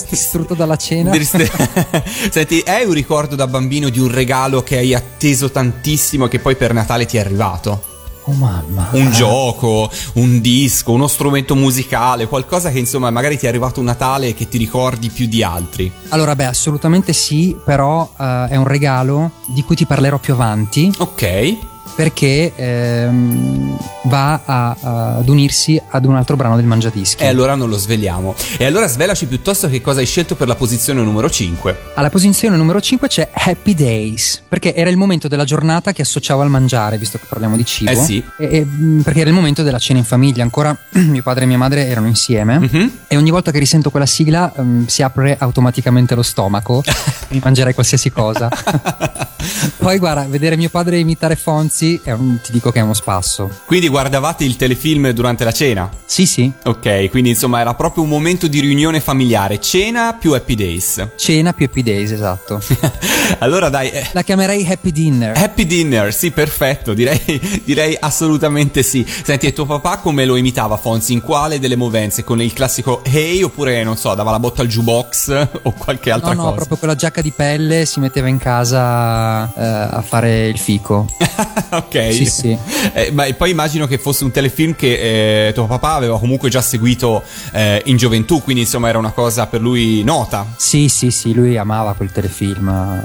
[0.09, 1.13] distrutto dalla cena.
[2.31, 6.39] Senti, hai un ricordo da bambino di un regalo che hai atteso tantissimo e che
[6.39, 7.97] poi per Natale ti è arrivato?
[8.29, 8.89] Oh mamma.
[8.93, 13.87] Un gioco, un disco, uno strumento musicale, qualcosa che insomma magari ti è arrivato un
[13.87, 15.91] Natale e che ti ricordi più di altri.
[16.11, 20.93] Allora, beh, assolutamente sì, però eh, è un regalo di cui ti parlerò più avanti
[20.99, 21.57] Ok.
[21.95, 24.77] Perché ehm, va a-
[25.19, 27.23] ad unirsi ad un altro brano del Mangiadischi.
[27.23, 28.35] E allora non lo sveliamo.
[28.57, 31.77] E allora svelaci piuttosto che cosa hai scelto per la posizione numero 5.
[31.95, 36.43] Alla posizione numero 5 c'è Happy Days, perché era il momento della giornata che associavo
[36.43, 37.91] al mangiare, visto che parliamo di cibo.
[37.91, 38.23] Eh sì.
[38.39, 41.47] E- e, mh, perché era il momento della cena in famiglia, ancora mio padre e
[41.47, 42.59] mia madre erano insieme.
[42.59, 42.93] Mhm.
[43.09, 46.83] E ogni volta che risento quella sigla ehm, si apre automaticamente lo stomaco,
[47.29, 48.49] mi mangerei qualsiasi cosa.
[49.79, 53.49] Poi guarda, vedere mio padre imitare Fonzi, un- ti dico che è uno spasso.
[53.67, 55.91] Quindi guardavate il telefilm durante la cena?
[56.05, 60.55] Sì, sì, Ok, quindi insomma era proprio un momento di riunione familiare, cena più happy
[60.55, 61.07] days.
[61.17, 62.61] cena più Happy Days, esatto.
[63.39, 65.37] allora dai, eh, La chiamerei Happy Dinner.
[65.37, 67.21] happy dinner, sì, perfetto, direi,
[67.65, 69.05] direi assolutamente sì.
[69.07, 71.13] Senti, e tuo papà come lo imitava Fonzi?
[71.13, 72.25] In quale delle movenze?
[72.25, 76.31] Con il classico hey oppure, non so, dava la botta al jukebox o qualche altra
[76.33, 76.55] No, no, cosa?
[76.57, 81.07] proprio con la giacca di pelle si metteva in casa eh, a fare il fico.
[81.71, 82.13] ok.
[82.13, 82.59] Sì, sì.
[82.93, 86.61] Eh, ma poi immagino che fosse un telefilm che eh, tuo papà aveva comunque già
[86.61, 87.23] seguito
[87.53, 90.47] eh, in gioventù, quindi insomma era una cosa per lui nota.
[90.57, 93.03] Sì, sì, sì, lui amava quel telefilm, eh,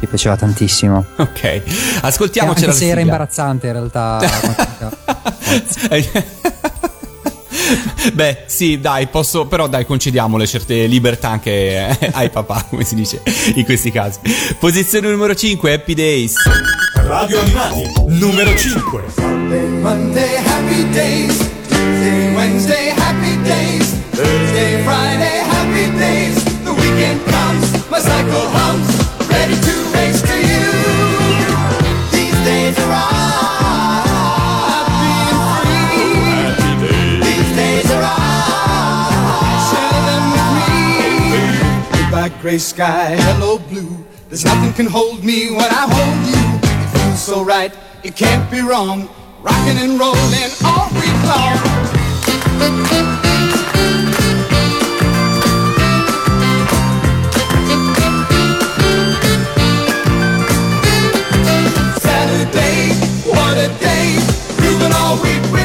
[0.00, 1.04] gli piaceva tantissimo.
[1.16, 1.62] Ok,
[2.02, 4.18] ascoltiamoci Anche se era imbarazzante in realtà.
[8.12, 12.94] Beh, sì, dai, posso, però dai, concediamole certe libertà anche eh, ai papà, come si
[12.94, 13.22] dice
[13.54, 14.18] in questi casi.
[14.58, 16.34] Posizione numero 5, Happy Days.
[16.94, 19.02] Radio Animati, numero 5.
[19.80, 21.36] Monday, happy days.
[21.68, 23.94] Tuesday, Wednesday, happy days.
[24.10, 26.44] Thursday, Friday, happy days.
[26.64, 28.79] The weekend comes, my cycle hums,
[42.50, 44.04] gray sky, hello blue.
[44.28, 46.42] There's nothing can hold me when I hold you.
[46.82, 47.72] It feels so right,
[48.02, 49.08] it can't be wrong.
[49.40, 51.58] Rocking and rolling all week long.
[62.02, 62.94] Saturday,
[63.30, 64.18] what a day,
[64.58, 65.59] grooving all week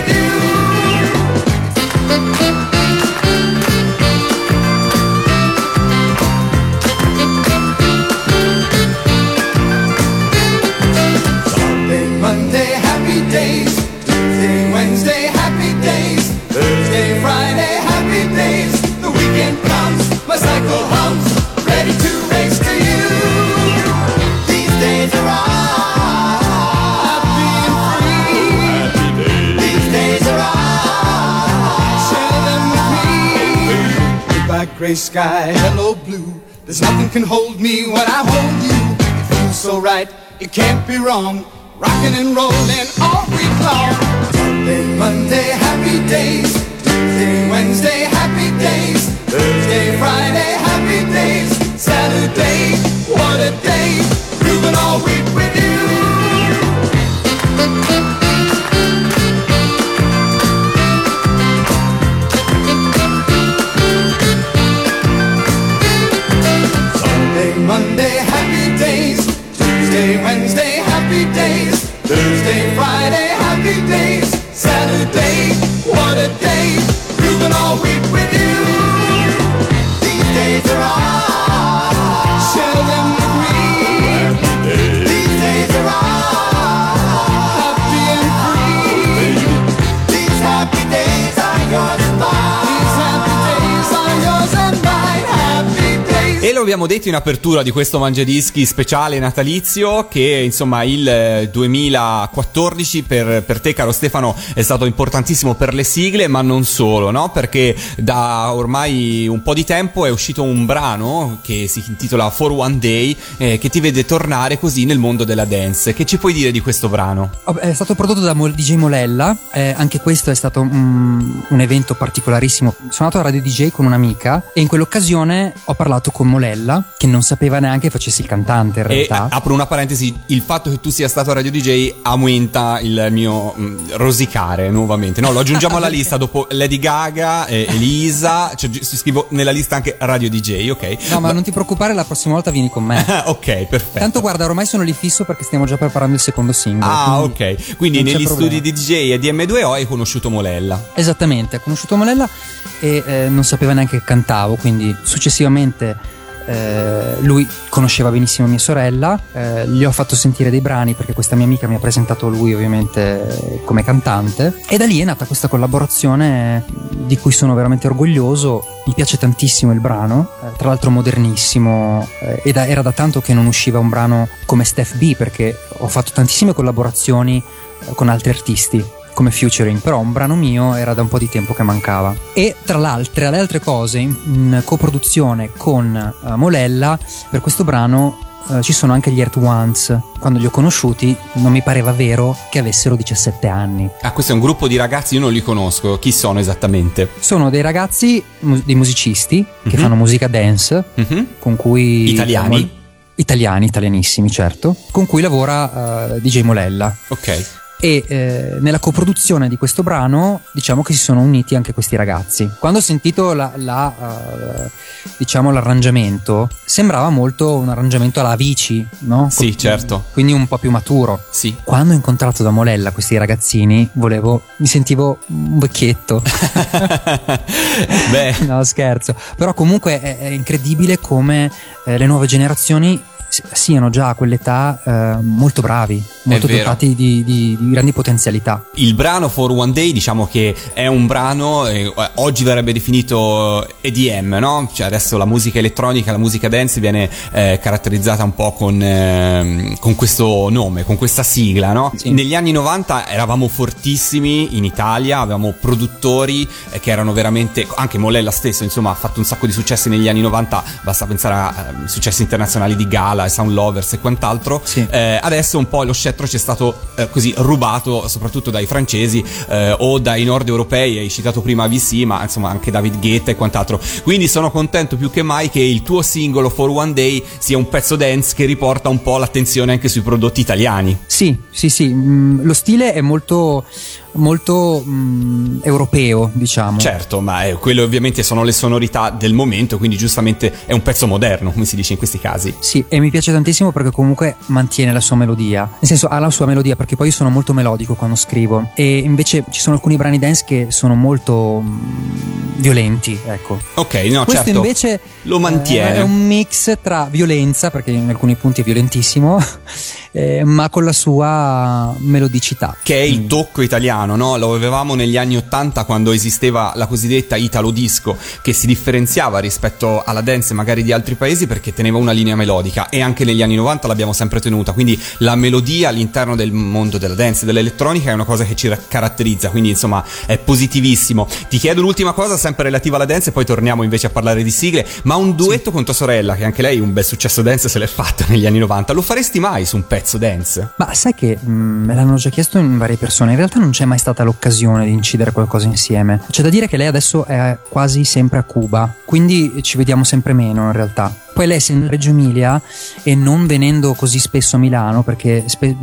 [34.85, 36.31] gray sky, hello blue.
[36.65, 38.79] There's nothing can hold me when I hold you.
[39.01, 40.07] It feels so right,
[40.39, 41.43] it can't be wrong.
[41.79, 43.93] Rocking and rolling all week long.
[44.37, 46.53] Sunday, Monday, happy days.
[46.83, 49.09] Tuesday, Wednesday, happy days.
[49.25, 51.49] Thursday, Friday, happy days.
[51.81, 52.77] Saturday,
[53.09, 53.89] what a day.
[54.37, 55.74] Grooving all week with you.
[67.95, 69.25] Monday, happy days.
[69.57, 71.89] Tuesday, Wednesday, happy days.
[72.03, 74.14] Thursday, Friday, happy days.
[96.65, 103.43] Abbiamo detto in apertura di questo Mangiadischi speciale natalizio che insomma il eh, 2014 per,
[103.43, 107.29] per te caro Stefano è stato importantissimo per le sigle ma non solo no?
[107.29, 112.51] perché da ormai un po' di tempo è uscito un brano che si intitola For
[112.51, 116.33] One Day eh, che ti vede tornare così nel mondo della dance che ci puoi
[116.33, 117.29] dire di questo brano?
[117.59, 122.73] È stato prodotto da DJ Molella, eh, anche questo è stato un, un evento particolarissimo.
[122.89, 126.54] Sono andato a Radio DJ con un'amica e in quell'occasione ho parlato con Molella,
[126.97, 129.27] che non sapeva neanche facessi il cantante in E realtà.
[129.29, 133.53] apro una parentesi, il fatto che tu sia stato a Radio DJ aumenta il mio
[133.57, 135.21] mm, rosicare nuovamente.
[135.21, 139.95] No, lo aggiungiamo alla lista dopo Lady Gaga, eh, Elisa, cioè, scrivo nella lista anche
[139.99, 140.97] Radio DJ, ok?
[141.09, 143.03] No, ma non ti preoccupare, la prossima volta vieni con me.
[143.25, 143.99] ok, perfetto.
[143.99, 146.91] Tanto guarda, ormai sono lì fisso perché stiamo già preparando il secondo singolo.
[146.91, 147.75] Ah, quindi ok.
[147.77, 150.89] Quindi negli studi di DJ e di M2O hai conosciuto Molella.
[150.93, 152.27] Esattamente, ha conosciuto Molella
[152.79, 155.97] e eh, non sapeva neanche che cantavo, quindi successivamente
[156.45, 161.35] eh, lui conosceva benissimo mia sorella, eh, gli ho fatto sentire dei brani perché questa
[161.35, 164.61] mia amica mi ha presentato lui ovviamente come cantante.
[164.67, 166.63] E da lì è nata questa collaborazione
[167.05, 172.41] di cui sono veramente orgoglioso, mi piace tantissimo il brano, eh, tra l'altro modernissimo eh,
[172.43, 175.87] e da- era da tanto che non usciva un brano come Steph B perché ho
[175.87, 177.41] fatto tantissime collaborazioni
[177.87, 181.27] eh, con altri artisti come featuring, però un brano mio era da un po' di
[181.29, 182.13] tempo che mancava.
[182.33, 186.99] E tra l'altro, le altre cose, in, in coproduzione con eh, Molella,
[187.31, 188.19] per questo brano
[188.51, 189.97] eh, ci sono anche gli Earth Ones.
[190.19, 193.89] Quando li ho conosciuti non mi pareva vero che avessero 17 anni.
[194.01, 195.97] Ah, questo è un gruppo di ragazzi, io non li conosco.
[195.97, 197.09] Chi sono esattamente?
[197.19, 199.81] Sono dei ragazzi, mu- dei musicisti che Mhm.
[199.81, 201.27] fanno musica dance, Mhm.
[201.39, 202.11] con cui...
[202.11, 202.69] Italiani?
[203.17, 206.93] Italiani, italianissimi certo, con cui lavora eh, DJ Molella.
[207.07, 207.63] Ok.
[207.85, 212.49] E eh, nella coproduzione di questo brano diciamo che si sono uniti anche questi ragazzi
[212.57, 213.93] quando ho sentito la, la,
[214.65, 214.71] eh,
[215.17, 219.27] diciamo l'arrangiamento sembrava molto un arrangiamento alla Avicii no?
[219.29, 220.05] Sì, certo.
[220.13, 221.55] quindi un po' più maturo Sì.
[221.63, 226.23] quando ho incontrato da Molella questi ragazzini volevo mi sentivo un vecchietto
[228.09, 231.51] Beh, no scherzo però comunque è, è incredibile come
[231.85, 232.99] eh, le nuove generazioni
[233.51, 238.93] siano già a quell'età eh, molto bravi molto dotati di, di- di grandi potenzialità Il
[238.93, 244.69] brano For One Day diciamo che è un brano, eh, oggi verrebbe definito EDM, no?
[244.71, 249.77] Cioè adesso la musica elettronica, la musica dance viene eh, caratterizzata un po' con, ehm,
[249.79, 251.91] con questo nome, con questa sigla, no?
[251.95, 252.11] Sì.
[252.11, 258.31] Negli anni 90 eravamo fortissimi in Italia, avevamo produttori eh, che erano veramente, anche Molella
[258.31, 261.87] stesso insomma ha fatto un sacco di successi negli anni 90, basta pensare a eh,
[261.87, 264.61] successi internazionali di Gala, Sound Lovers e quant'altro.
[264.63, 264.85] Sì.
[264.89, 269.23] Eh, adesso un po' lo scettro ci è stato eh, così rubato soprattutto dai francesi
[269.49, 273.35] eh, o dai nord europei, hai citato prima VC ma insomma anche David Guetta e
[273.35, 273.79] quant'altro.
[274.03, 277.67] Quindi sono contento più che mai che il tuo singolo For One Day sia un
[277.69, 280.97] pezzo dance che riporta un po' l'attenzione anche sui prodotti italiani.
[281.05, 283.65] Sì, sì, sì, mm, lo stile è molto,
[284.15, 286.79] molto mm, europeo, diciamo.
[286.79, 291.07] Certo, ma eh, quelle ovviamente sono le sonorità del momento, quindi giustamente è un pezzo
[291.07, 292.53] moderno, come si dice in questi casi.
[292.59, 295.61] Sì, e mi piace tantissimo perché comunque mantiene la sua melodia.
[295.63, 298.71] Nel senso, ha la sua melodia perché poi io sono molto melodico quando scrivo.
[298.75, 303.59] E invece ci sono alcuni brani dance che sono molto mm, violenti, ecco.
[303.75, 304.59] Ok, no, Questo certo.
[304.59, 305.95] invece lo mantiene.
[305.95, 309.39] eh, è un mix tra violenza, perché in alcuni punti è violentissimo,
[310.11, 312.75] eh, ma con la sua melodicità.
[312.83, 313.27] che è il Mm.
[313.27, 314.37] tocco italiano italiano, no?
[314.37, 320.03] Lo avevamo negli anni 80 quando esisteva la cosiddetta Italo Disco, che si differenziava rispetto
[320.05, 323.55] alla dance magari di altri paesi perché teneva una linea melodica e anche negli anni
[323.55, 328.13] 90 l'abbiamo sempre tenuta, quindi la melodia all'interno del mondo della dance e dell'elettronica è
[328.13, 331.27] una cosa che ci ra- caratterizza, quindi insomma è positivissimo.
[331.49, 334.51] Ti chiedo l'ultima cosa sempre relativa alla dance e poi torniamo invece a parlare di
[334.51, 337.79] sigle, ma un duetto con tua sorella, che anche lei un bel successo dance se
[337.79, 340.73] l'è fatto negli anni 90, lo faresti mai su un pezzo dance?
[340.77, 343.85] Ma sai che mm, me l'hanno già chiesto in varie persone, in realtà non c'è
[343.85, 346.21] mai stata l'occasione di incidere qualcosa insieme.
[346.29, 350.33] C'è da dire che lei adesso è quasi sempre a Cuba, quindi ci vediamo sempre
[350.33, 351.24] meno in realtà.
[351.35, 352.61] Poi lei essendo in Reggio Emilia
[353.03, 355.75] e non venendo così spesso a Milano, perché spe-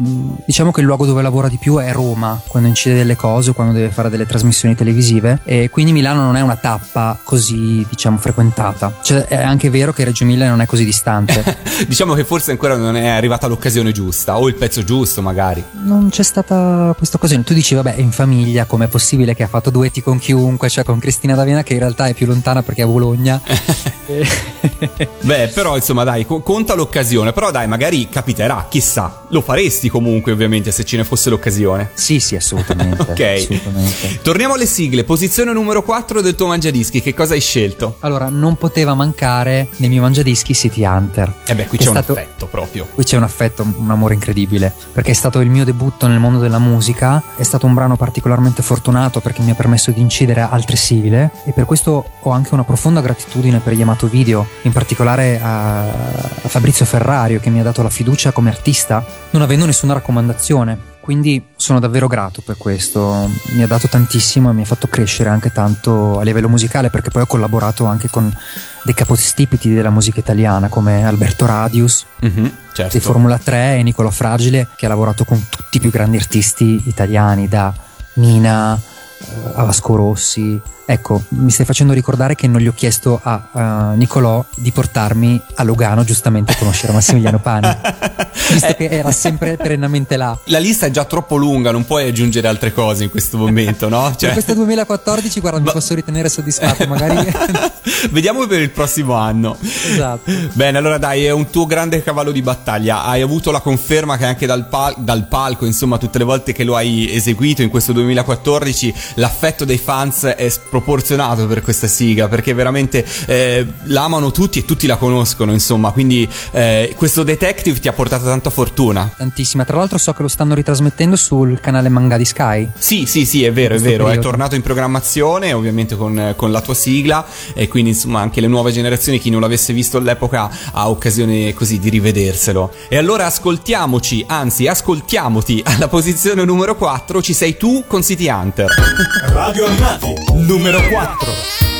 [0.46, 3.52] diciamo che il luogo dove lavora di più è Roma, quando incide delle cose o
[3.52, 8.16] quando deve fare delle trasmissioni televisive, e quindi Milano non è una tappa così, diciamo,
[8.16, 8.96] frequentata.
[9.02, 11.44] Cioè, è anche vero che Reggio Emilia non è così distante.
[11.86, 15.62] diciamo che forse ancora non è arrivata l'occasione giusta, o il pezzo giusto magari.
[15.82, 17.44] non c'è stata questa occasione.
[17.44, 20.98] Tu dici, vabbè, in famiglia, com'è possibile che ha fatto duetti con chiunque, cioè con
[20.98, 23.40] Cristina D'Avena, che in realtà è più lontana perché è a Bologna.
[24.04, 25.08] E-
[25.46, 29.24] Beh, però insomma dai, co- conta l'occasione, però dai, magari capiterà, chissà.
[29.28, 31.90] Lo faresti comunque ovviamente se ce ne fosse l'occasione.
[31.94, 33.00] sì, sì, assolutamente.
[33.12, 33.20] Ok.
[33.20, 34.20] assolutamente.
[34.22, 37.96] Torniamo alle sigle, posizione numero 4 del tuo mangiadischi, che cosa hai scelto?
[38.00, 41.32] Allora, non poteva mancare nei miei mangiadischi City Hunter.
[41.46, 42.86] Eh beh, qui c'è è un stato- affetto proprio.
[42.92, 46.38] Qui c'è un affetto, un amore incredibile, perché è stato il mio debutto nel mondo
[46.38, 50.76] della musica, è stato un brano particolarmente fortunato perché mi ha permesso di incidere altre
[50.76, 55.82] sigle e per questo ho anche una profonda gratitudine per Yamato Video, in particolare a,
[55.88, 60.90] a Fabrizio Ferrario che mi ha dato la fiducia come artista, non avendo nessuna raccomandazione.
[61.02, 65.30] Quindi sono davvero grato per questo, mi ha dato tantissimo e mi ha fatto crescere
[65.30, 68.32] anche tanto a livello musicale perché poi ho collaborato anche con
[68.84, 72.96] dei capostipiti della musica italiana come Alberto Radius, Mhm, certo.
[72.96, 76.80] di Formula 3 e Nicola Fragile che ha lavorato con tutti i più grandi artisti
[76.86, 77.74] italiani da
[78.14, 79.24] Mina eh,
[79.54, 83.96] a Vasco Rossi ecco mi stai facendo ricordare che non gli ho chiesto a eh,
[83.96, 87.68] Nicolò di portarmi a Lugano giustamente a conoscere Massimiliano Pani
[88.50, 92.48] visto che era sempre perennemente là La lista è già troppo lunga, non puoi aggiungere
[92.48, 94.02] altre cose in questo momento, no?
[94.08, 97.32] per Cioè, questo 2014 guarda mi Ma- posso ritenere soddisfatto magari
[98.10, 99.56] Vediamo per il prossimo anno.
[99.60, 103.04] esatto Bene, allora dai, è un tuo grande cavallo di battaglia.
[103.04, 106.64] Hai avuto la conferma che anche dal, pal- dal palco, insomma, tutte le volte che
[106.64, 110.81] lo hai eseguito in questo 2014, l'affetto dei fans è sproporzionato
[111.46, 115.90] per questa sigla, perché veramente eh, la amano tutti e tutti la conoscono, insomma.
[115.90, 119.10] Quindi eh, questo detective ti ha portato tanta fortuna.
[119.16, 123.24] tantissima tra l'altro so che lo stanno ritrasmettendo sul canale Manga di Sky Sì, sì,
[123.24, 124.04] sì, è vero, è vero.
[124.04, 124.28] È periodo.
[124.28, 127.24] tornato in programmazione, ovviamente con, con la tua sigla,
[127.54, 131.78] e quindi insomma anche le nuove generazioni, chi non l'avesse visto all'epoca, ha occasione così
[131.78, 132.72] di rivederselo.
[132.88, 138.70] E allora ascoltiamoci, anzi, ascoltiamoti alla posizione numero 4, ci sei tu con City Hunter.
[139.32, 141.71] Radio Animati, numero 4.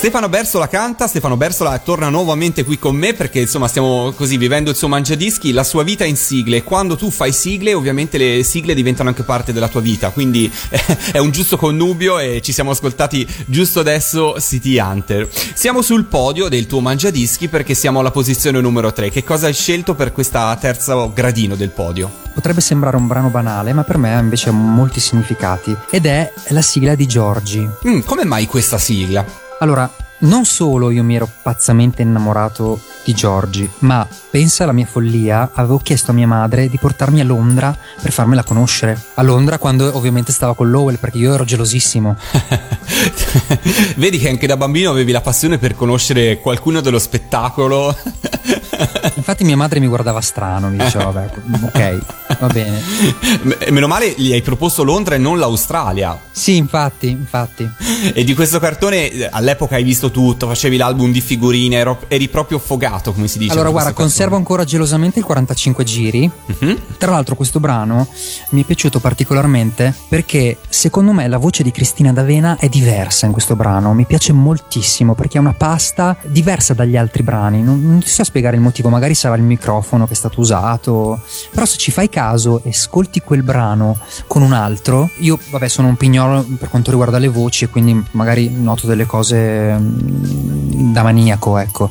[0.00, 4.70] Stefano Bersola canta, Stefano Bersola torna nuovamente qui con me perché insomma stiamo così vivendo
[4.70, 8.72] il suo mangiadischi, la sua vita in sigle quando tu fai sigle ovviamente le sigle
[8.72, 10.50] diventano anche parte della tua vita, quindi
[11.12, 15.28] è un giusto connubio e ci siamo ascoltati giusto adesso City Hunter.
[15.52, 19.54] Siamo sul podio del tuo mangiadischi perché siamo alla posizione numero 3, che cosa hai
[19.54, 22.10] scelto per questa terza gradino del podio?
[22.32, 26.62] Potrebbe sembrare un brano banale, ma per me invece ha molti significati ed è la
[26.62, 27.68] sigla di Giorgi.
[27.86, 29.48] Mm, come mai questa sigla?
[29.62, 29.90] Allora,
[30.20, 35.76] non solo io mi ero pazzamente innamorato di Giorgi, ma pensa alla mia follia, avevo
[35.78, 38.98] chiesto a mia madre di portarmi a Londra per farmela conoscere.
[39.14, 42.16] A Londra quando ovviamente stava con Lowell perché io ero gelosissimo.
[43.96, 47.94] Vedi che anche da bambino avevi la passione per conoscere qualcuno dello spettacolo.
[49.14, 51.30] Infatti mia madre mi guardava strano, mi diceva vabbè,
[51.64, 51.98] ok,
[52.38, 52.80] va bene.
[53.42, 56.18] M- Meno male gli hai proposto Londra e non l'Australia.
[56.30, 57.68] Sì, infatti, infatti.
[58.14, 62.28] E di questo cartone eh, all'epoca hai visto tutto, facevi l'album di figurine, ero- eri
[62.28, 63.52] proprio affogato, come si dice.
[63.52, 66.30] Allora, da guarda, conservo ancora gelosamente il 45 giri.
[66.46, 66.78] Mhm.
[66.98, 68.08] Tra l'altro, questo brano
[68.50, 73.32] mi è piaciuto particolarmente perché secondo me la voce di Cristina D'Avena è diversa in
[73.32, 73.92] questo brano.
[73.94, 77.62] Mi piace moltissimo perché è una pasta diversa dagli altri brani.
[77.62, 81.20] Non, non ti so spiegare il motivo, magari sarà il microfono che è stato usato.
[81.50, 85.88] Però, se ci fai caso e ascolti quel brano con un altro, io, vabbè, sono
[85.88, 91.02] un pignolo per quanto riguarda le voci e quindi magari noto delle cose mm, da
[91.02, 91.90] maniaco, ecco.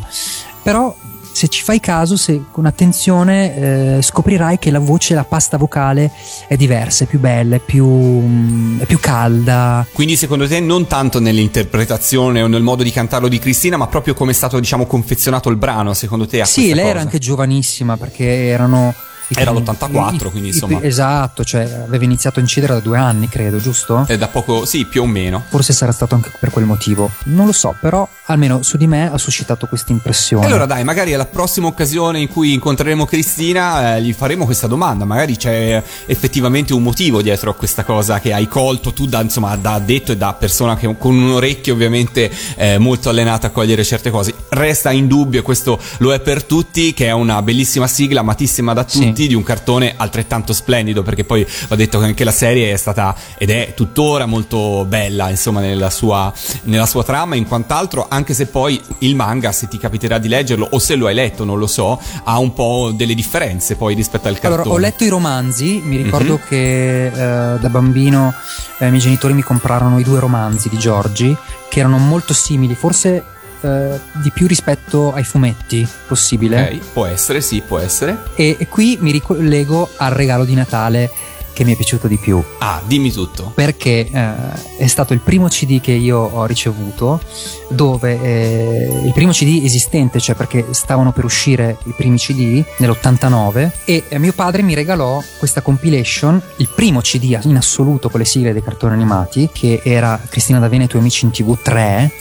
[0.61, 0.95] Però
[1.39, 6.11] se ci fai caso, se con attenzione eh, scoprirai che la voce, la pasta vocale
[6.49, 9.87] è diversa, è più bella, è più, mm, è più calda.
[9.93, 14.15] Quindi secondo te non tanto nell'interpretazione o nel modo di cantarlo di Cristina, ma proprio
[14.15, 16.43] come è stato diciamo confezionato il brano, secondo te?
[16.43, 17.05] Sì, lei era cosa?
[17.05, 18.93] anche giovanissima perché erano...
[19.29, 20.81] i Era primi- l'84, i- quindi, i- insomma.
[20.81, 24.03] Esatto, cioè aveva iniziato a incidere da due anni, credo, giusto?
[24.07, 25.43] È da poco, sì, più o meno.
[25.49, 27.09] Forse sarà stato anche per quel motivo.
[27.25, 30.43] Non lo so, però almeno su di me ha suscitato questa impressione.
[30.43, 34.67] E allora dai, magari alla prossima occasione in cui incontreremo Cristina eh, gli faremo questa
[34.67, 39.21] domanda, magari c'è effettivamente un motivo dietro a questa cosa che hai colto tu da,
[39.21, 43.49] insomma, da addetto e da persona che con un orecchio ovviamente eh, molto allenata a
[43.51, 44.33] cogliere certe cose.
[44.59, 48.83] Resta indubbio, e questo lo è per tutti, che è una bellissima sigla, amatissima da
[48.85, 49.05] Sì.
[49.07, 52.75] tutti, di un cartone altrettanto splendido, perché poi va detto che anche la serie è
[52.75, 56.31] stata ed è tuttora molto bella, insomma, nella sua,
[56.63, 60.67] nella sua trama, in quant'altro, anche se poi il manga, se ti capiterà di leggerlo
[60.71, 64.27] o se lo hai letto, non lo so, ha un po' delle differenze poi rispetto
[64.27, 64.55] al cartone.
[64.63, 66.41] Allora, ho letto i romanzi, mi ricordo Mhm.
[66.49, 68.33] che eh, da bambino
[68.79, 71.33] eh, i miei genitori mi comprarono i due romanzi di Giorgi,
[71.69, 73.23] che erano molto simili, forse
[73.61, 76.61] eh, di più rispetto ai fumetti possibile.
[76.61, 78.17] Ok, può essere, sì, può essere.
[78.35, 81.09] E, e qui mi ricollego al regalo di Natale
[81.53, 82.41] che mi è piaciuto di più.
[82.59, 83.51] Ah, dimmi tutto.
[83.53, 84.33] Perché eh,
[84.77, 87.21] è stato il primo CD che io ho ricevuto,
[87.69, 93.71] dove eh, il primo CD esistente, cioè perché stavano per uscire i primi CD nell'89,
[93.85, 98.25] e eh, mio padre mi regalò questa compilation, il primo CD in assoluto con le
[98.25, 102.11] sigle dei cartoni animati, che era Cristina D'Avena e i tuoi amici in TV 3,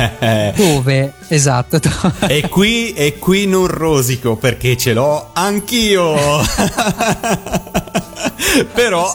[0.56, 1.78] dove, esatto,
[2.26, 6.16] e qui, e qui non rosico perché ce l'ho anch'io.
[8.72, 9.14] però,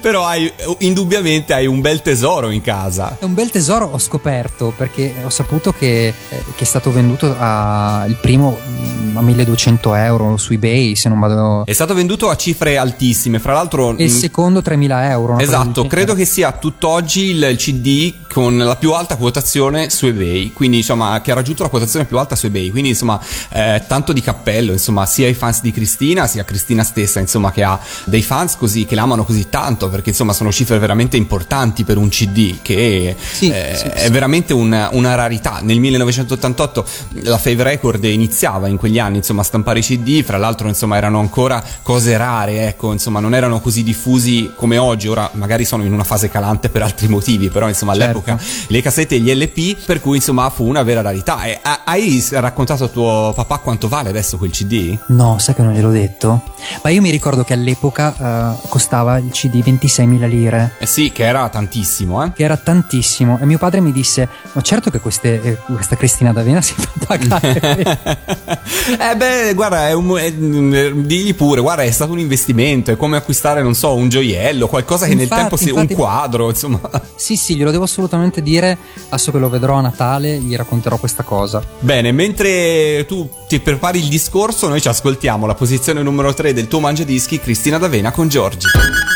[0.00, 3.16] però hai, indubbiamente hai un bel tesoro in casa.
[3.18, 6.14] È un bel tesoro ho scoperto perché ho saputo che, eh,
[6.54, 11.18] che è stato venduto a, il primo mm, a 1200 euro su eBay se non
[11.18, 13.96] vado È stato venduto a cifre altissime, fra l'altro.
[13.96, 18.76] e il mh, secondo 3000 euro Esatto, credo che sia tutt'oggi il CD con la
[18.76, 22.46] più alta quotazione su eBay, quindi insomma che ha raggiunto la quotazione più alta su
[22.46, 23.20] eBay, quindi insomma
[23.50, 27.62] eh, tanto di cappello, insomma sia ai fans di Cristina sia Cristina stessa, insomma che
[27.62, 31.96] ha dei fans così che l'amano così tanto perché insomma sono cifre veramente importanti per
[31.96, 34.10] un CD che Sì, eh, sì, è sì.
[34.10, 35.58] veramente un- una rarità.
[35.62, 36.84] Nel 1988
[37.24, 40.96] la Fave Record iniziava in quegli anni insomma a stampare i CD, fra l'altro insomma
[40.96, 45.82] erano ancora cose rare, ecco, insomma non erano così diffusi come oggi, ora magari sono
[45.82, 48.22] in una fase calante per altri motivi, però insomma Certo.
[48.28, 51.42] all'epoca le cassette e gli LP, per cui insomma fu una vera rarità.
[51.42, 54.96] E, ha- hai raccontato a tuo papà quanto vale adesso quel CD?
[55.08, 56.42] No, sai che non gliel'ho detto?
[56.84, 60.72] Ma io mi ricordo che all'epoca eh, costava il CD 26.000 lire.
[60.78, 62.32] Eh sì, che era tantissimo, eh.
[62.32, 66.32] Che era tantissimo e mio padre mi disse: Ma certo che queste, eh, questa Cristina
[66.32, 67.98] D'Avena si fa pagare.
[69.00, 72.96] eh beh, guarda, è un, è, mm, digli pure, guarda, è stato un investimento, è
[72.96, 75.70] come acquistare, non so, un gioiello, qualcosa che nel Infatti, tempo si...
[75.70, 76.80] un quadro, insomma.
[77.16, 78.76] sì, sì, glielo devo assolutamente dire.
[79.08, 81.62] Adesso che lo vedrò a Natale, gli racconterò questa cosa.
[81.78, 86.68] Bene, mentre tu ti prepari il discorso, noi ci ascoltiamo la posizione numero 3 del
[86.68, 88.66] tuo mangiadischi, Cristina D'Avena cena con Giorgi.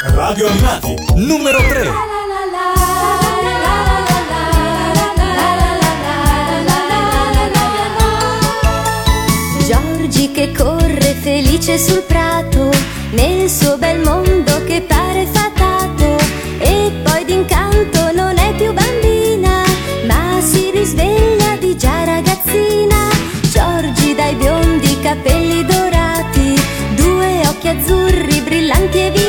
[0.06, 1.90] Radio Animati, numero 3.
[9.66, 12.70] Giorgi che corre felice sul prato,
[13.10, 16.16] nel suo bel mondo che pare fatato,
[16.58, 19.62] e poi d'incanto non è più bambina,
[20.06, 23.08] ma si risveglia di già ragazzina.
[23.50, 26.60] Giorgi dai biondi capelli dorati,
[26.96, 28.03] due occhi azzurri
[28.64, 29.23] brillanti e vivaci,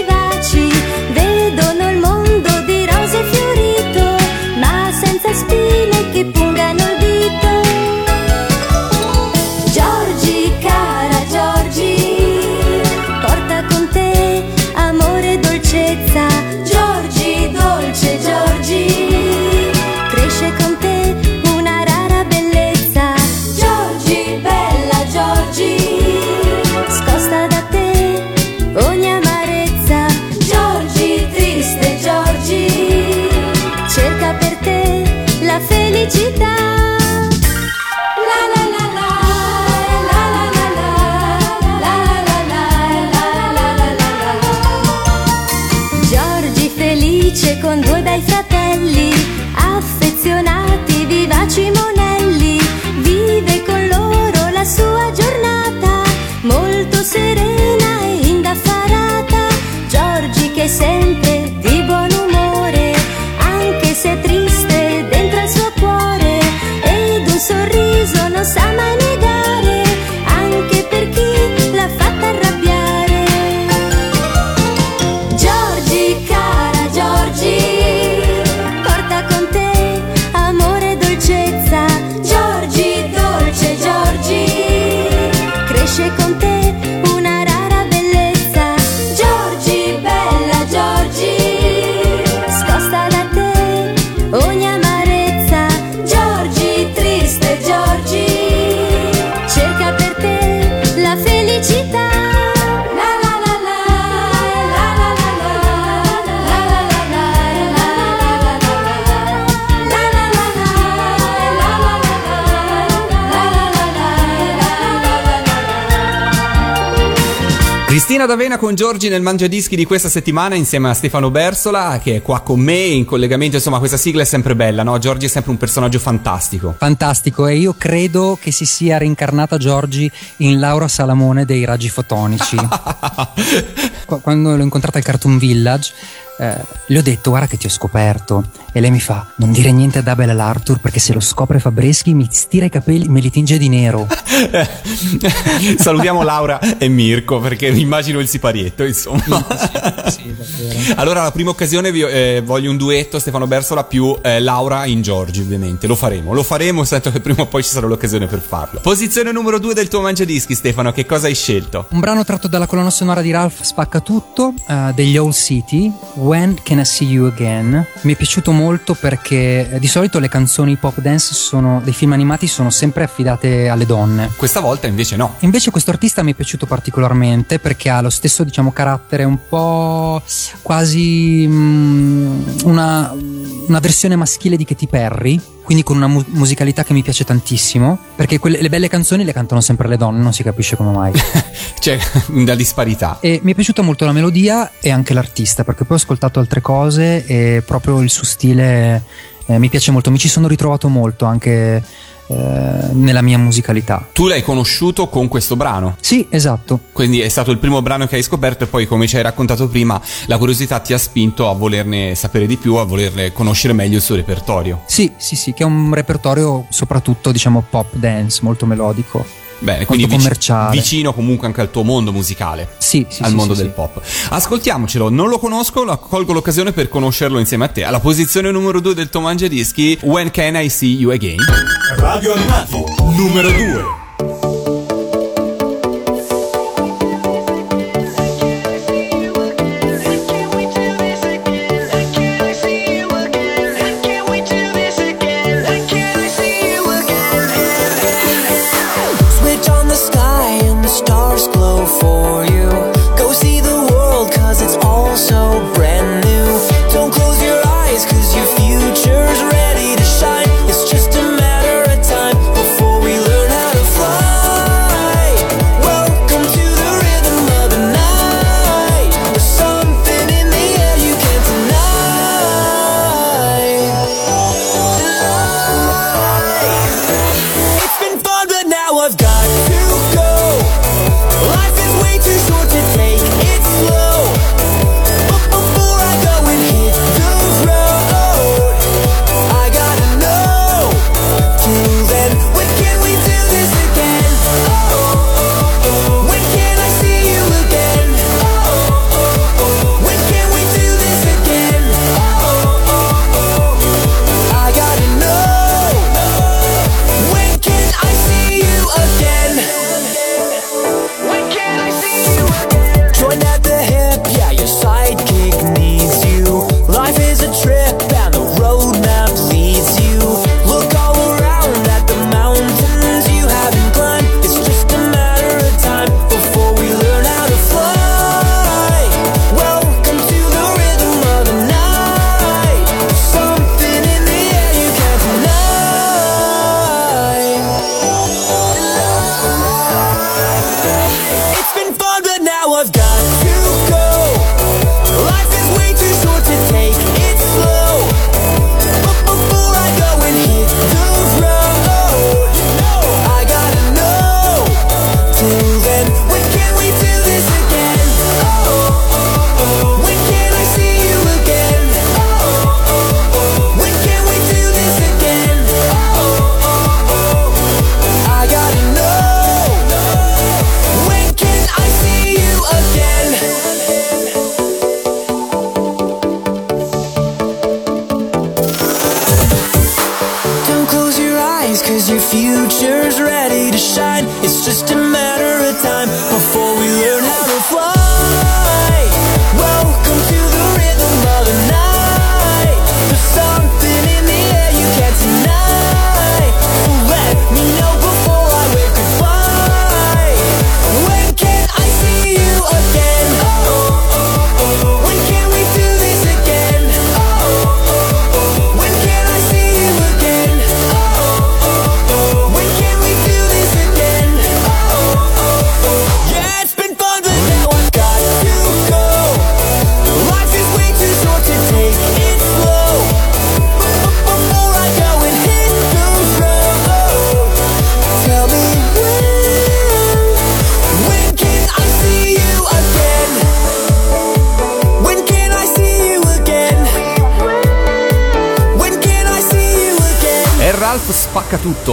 [36.08, 36.65] la
[118.26, 122.22] Cristina D'Avena con Giorgi nel Mangiadischi di questa settimana insieme a Stefano Bersola che è
[122.24, 123.58] qua con me in collegamento.
[123.58, 124.98] Insomma, questa sigla è sempre bella, no?
[124.98, 126.74] Giorgi è sempre un personaggio fantastico.
[126.78, 132.58] Fantastico, e io credo che si sia reincarnata Giorgi in Laura Salamone dei raggi fotonici.
[134.06, 135.94] Qu- Quando l'ho incontrata al Cartoon Village,
[136.38, 136.58] eh,
[136.88, 138.44] le ho detto: Guarda, che ti ho scoperto.
[138.72, 142.14] E lei mi fa: Non dire niente ad Abel all'Arthur perché se lo scopre Fabreschi
[142.14, 144.08] mi stira i capelli, me li tinge di nero.
[145.78, 149.24] Salutiamo Laura e Mirko perché mi immagino il siparietto, insomma.
[150.10, 150.94] sì, davvero.
[150.96, 155.02] Allora, la prima occasione vi- eh, voglio un duetto Stefano Bersola più eh, Laura in
[155.02, 155.88] Giorgi, ovviamente.
[155.88, 158.80] Lo faremo, lo faremo, sento che prima o poi ci sarà l'occasione per farlo.
[158.82, 161.86] Posizione numero due del tuo Mangiadischi, Stefano, che cosa hai scelto?
[161.90, 165.92] Un brano tratto dalla colonna sonora di Ralph Spaccatutto eh, degli Old City,
[166.26, 167.86] When Can I See You Again.
[168.02, 172.14] Mi è piaciuto molto perché eh, di solito le canzoni pop dance sono, dei film
[172.14, 174.32] animati sono sempre affidate alle donne.
[174.36, 175.36] Questa volta invece no.
[175.40, 180.20] Invece questo artista mi è piaciuto particolarmente perché ha lo stesso diciamo carattere un po'
[180.64, 183.14] quasi mm, una,
[183.68, 187.98] una versione maschile di Katy Perry quindi con una mu- musicalità che mi piace tantissimo
[188.16, 191.12] perché quelle, le belle canzoni le cantano sempre le donne non si capisce come mai
[191.80, 191.98] C'è
[192.28, 193.18] una disparità.
[193.20, 196.62] e mi è piaciuta molto la melodia e anche l'artista perché poi ho ascoltato altre
[196.62, 199.04] cose e proprio il suo stile
[199.48, 201.84] eh, mi piace molto mi ci sono ritrovato molto anche
[202.28, 205.96] nella mia musicalità Tu l'hai conosciuto con questo brano.
[206.00, 209.16] sì esatto Quindi è stato il primo brano che hai scoperto e poi come ci
[209.18, 213.32] hai raccontato prima la curiosità ti ha spinto a volerne sapere di più, a volerne
[213.32, 214.82] conoscere meglio il suo repertorio.
[214.88, 219.26] Sì, sì, sì, che è un repertorio soprattutto, diciamo, pop dance, molto melodico.
[219.60, 220.72] Bene, quindi Molto vic- commerciale.
[220.78, 222.70] vicino comunque anche al tuo mondo musicale.
[222.78, 223.76] Sì, sì, al sì, mondo sì, del sì.
[223.76, 224.02] pop.
[224.30, 227.84] Ascoltiamocelo, non lo conosco, colgo l'occasione per conoscerlo insieme a te.
[227.84, 231.38] Alla posizione numero 2 del tuo Mangiadischi, When Can I See You Again?
[231.98, 232.84] Radio Animati,
[233.16, 234.45] numero 2.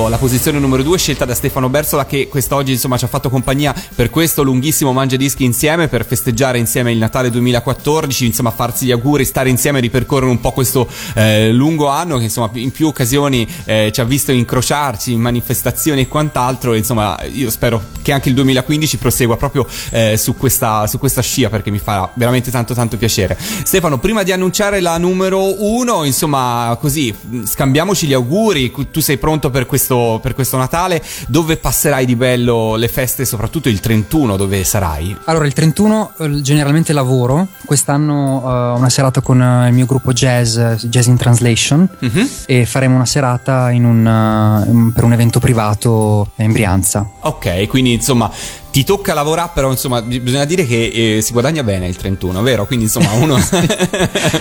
[0.02, 3.08] Spacca tutto, la posizione numero 2 scelta da Stefano Bersola che quest'oggi insomma ci ha
[3.08, 8.52] fatto compagnia per questo lunghissimo Mangia Dischi insieme per festeggiare insieme il Natale 2014, insomma
[8.52, 12.70] farsi gli auguri, stare insieme ripercorrere un po' questo eh, lungo anno che insomma in
[12.70, 17.82] più occasioni eh, ci ha visto incrociarci in manifestazioni e quant'altro, e, insomma io spero
[18.02, 22.08] che anche il 2015 prosegua proprio eh, su, questa, su questa scia perché mi farà
[22.14, 23.36] veramente tanto tanto piacere.
[23.38, 27.14] Stefano, prima di annunciare la numero 1, insomma così
[27.44, 32.76] scambiamoci gli auguri, tu sei pronto per questo, per questo Natale, dove passerai di bello
[32.76, 35.16] le feste, soprattutto il 31 dove sarai?
[35.26, 39.86] Allora, il 31 eh, generalmente lavoro, quest'anno eh, ho una serata con eh, il mio
[39.86, 42.28] gruppo jazz, eh, Jazz in Translation, Mhm.
[42.46, 47.08] e faremo una serata in un, eh, in- per un evento privato in Brianza.
[47.20, 48.30] Ok, quindi insomma
[48.72, 52.40] ti tocca lavorare, però insomma bi- bisogna dire che eh, si guadagna bene il 31,
[52.42, 52.66] vero?
[52.66, 53.38] Quindi insomma uno...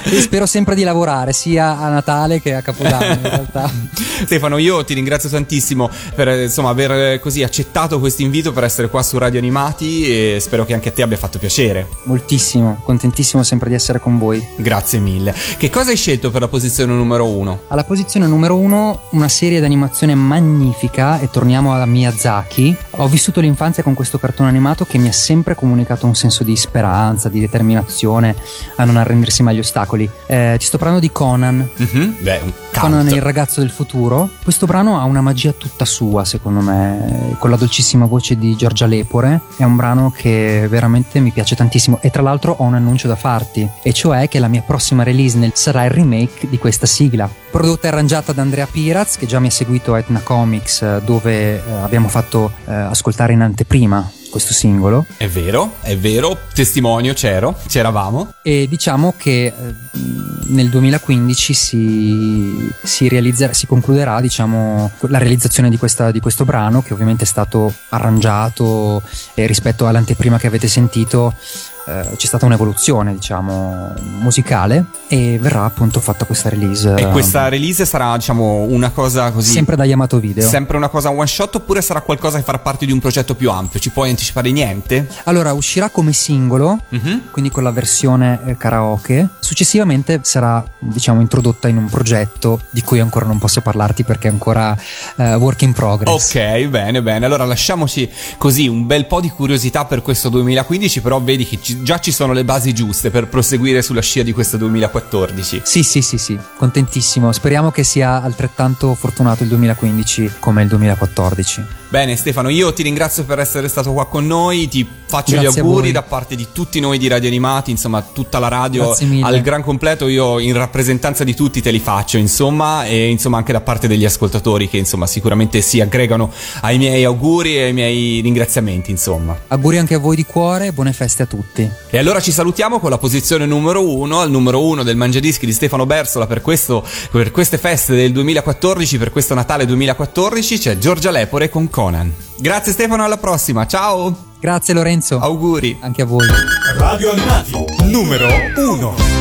[0.03, 3.69] E spero sempre di lavorare, sia a Natale che a Capodanno in realtà.
[4.23, 8.63] Stefano, io ti ringrazio tantissimo per eh, insomma, aver eh, così accettato questo invito per
[8.63, 11.88] essere qua su Radio Animati e spero che anche a te abbia fatto piacere.
[12.03, 14.45] Moltissimo, contentissimo sempre di essere con voi.
[14.57, 15.36] Grazie mille.
[15.57, 17.63] Che cosa hai scelto per la posizione numero uno?
[17.67, 22.75] Alla posizione numero uno, una serie d'animazione magnifica e torniamo a Miyazaki.
[22.91, 26.55] Ho vissuto l'infanzia con questo cartone animato che mi ha sempre comunicato un senso di
[26.55, 28.36] speranza, di determinazione
[28.76, 30.09] a non arrendersi mai agli ostacoli.
[30.28, 31.67] Eh, ti sto parlando di Conan.
[31.76, 32.41] Mhm, Beh,
[32.78, 33.15] Conan cult.
[33.15, 34.30] il ragazzo del futuro.
[34.43, 38.86] Questo brano ha una magia tutta sua, secondo me, con la dolcissima voce di Giorgia
[38.86, 39.41] Lepore.
[39.57, 41.99] È un brano che veramente mi piace tantissimo.
[42.01, 45.38] E tra l'altro ho un annuncio da farti, e cioè che la mia prossima release
[45.38, 47.30] nel- sarà il remake di questa sigla.
[47.51, 51.01] Prodotta e arrangiata da Andrea Piraz, che già mi ha seguito a Etna Comics, eh,
[51.03, 55.05] dove eh, abbiamo fatto eh, ascoltare in anteprima questo singolo.
[55.17, 58.34] È vero, è vero, testimonio c'ero, c'eravamo.
[58.41, 59.53] E diciamo che eh,
[60.47, 66.82] nel 2015 si, si, realizzerà- si concluderà diciamo, la realizzazione di, questa- di questo brano,
[66.82, 69.03] che ovviamente è stato arrangiato
[69.36, 71.36] e rispetto all'anteprima che avete sentito.
[71.88, 76.93] Eh, c'è stata un'evoluzione, diciamo, musicale e verrà appunto fatta questa release.
[76.95, 79.51] E eh, questa release sarà, diciamo, una cosa così.
[79.51, 80.47] sempre da Yamato Video.
[80.47, 83.49] Sempre una cosa one shot oppure sarà qualcosa che farà parte di un progetto più
[83.51, 83.79] ampio?
[83.79, 85.07] Ci puoi anticipare niente?
[85.25, 87.29] Allora, uscirà come singolo, Mhm.
[87.32, 89.27] quindi con la versione eh, karaoke.
[89.39, 94.32] Successivamente sarà, diciamo, introdotta in un progetto di cui ancora non posso parlarti perché è
[94.32, 94.75] ancora
[95.17, 96.29] eh, work in progress.
[96.36, 97.25] Ok, bene, bene.
[97.25, 101.70] Allora lasciamoci così un bel po' di curiosità per questo 2015, però vedi che ci-
[101.82, 105.61] già ci sono le basi giuste per proseguire sulla scia di questo 2014.
[105.63, 107.32] Sì, sì, sì, sì, contentissimo.
[107.32, 111.80] Speriamo che sia altrettanto fortunato il 2015 come il 2014.
[111.91, 115.65] Bene Stefano, io ti ringrazio per essere stato qua con noi, ti faccio Grazie gli
[115.65, 119.61] auguri da parte di tutti noi di Radio Animati, insomma tutta la radio al gran
[119.61, 123.89] completo, io in rappresentanza di tutti te li faccio insomma e insomma anche da parte
[123.89, 129.38] degli ascoltatori che insomma sicuramente si aggregano ai miei auguri e ai miei ringraziamenti insomma.
[129.49, 131.61] Auguri anche a voi di cuore, buone feste a tutti.
[131.89, 135.53] E allora ci salutiamo con la posizione numero uno, al numero uno del Mangiadischi di
[135.53, 141.12] Stefano Bersola per, questo, per queste feste del 2014, per questo Natale 2014, c'è Giorgia
[141.12, 142.14] Lepore con Conan.
[142.38, 144.30] Grazie Stefano, alla prossima, ciao!
[144.39, 145.20] Grazie Lorenzo.
[145.20, 145.78] Auguri!
[145.82, 146.28] Anche a voi.
[146.78, 149.20] Radio Animati, numero 1.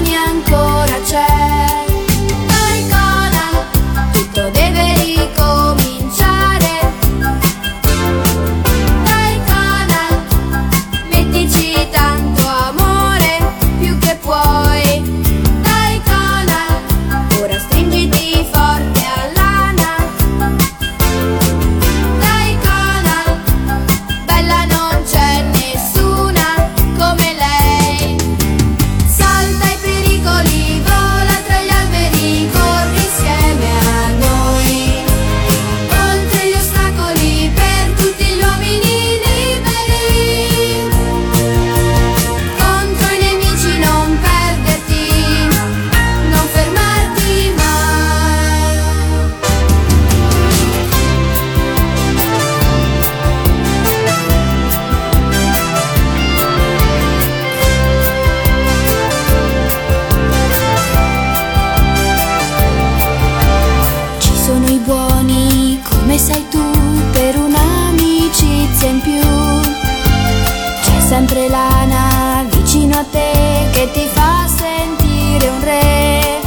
[73.91, 76.39] ti fa sentire un re.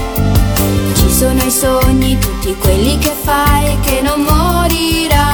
[0.94, 5.33] Ci sono i sogni, tutti quelli che fai che non moriranno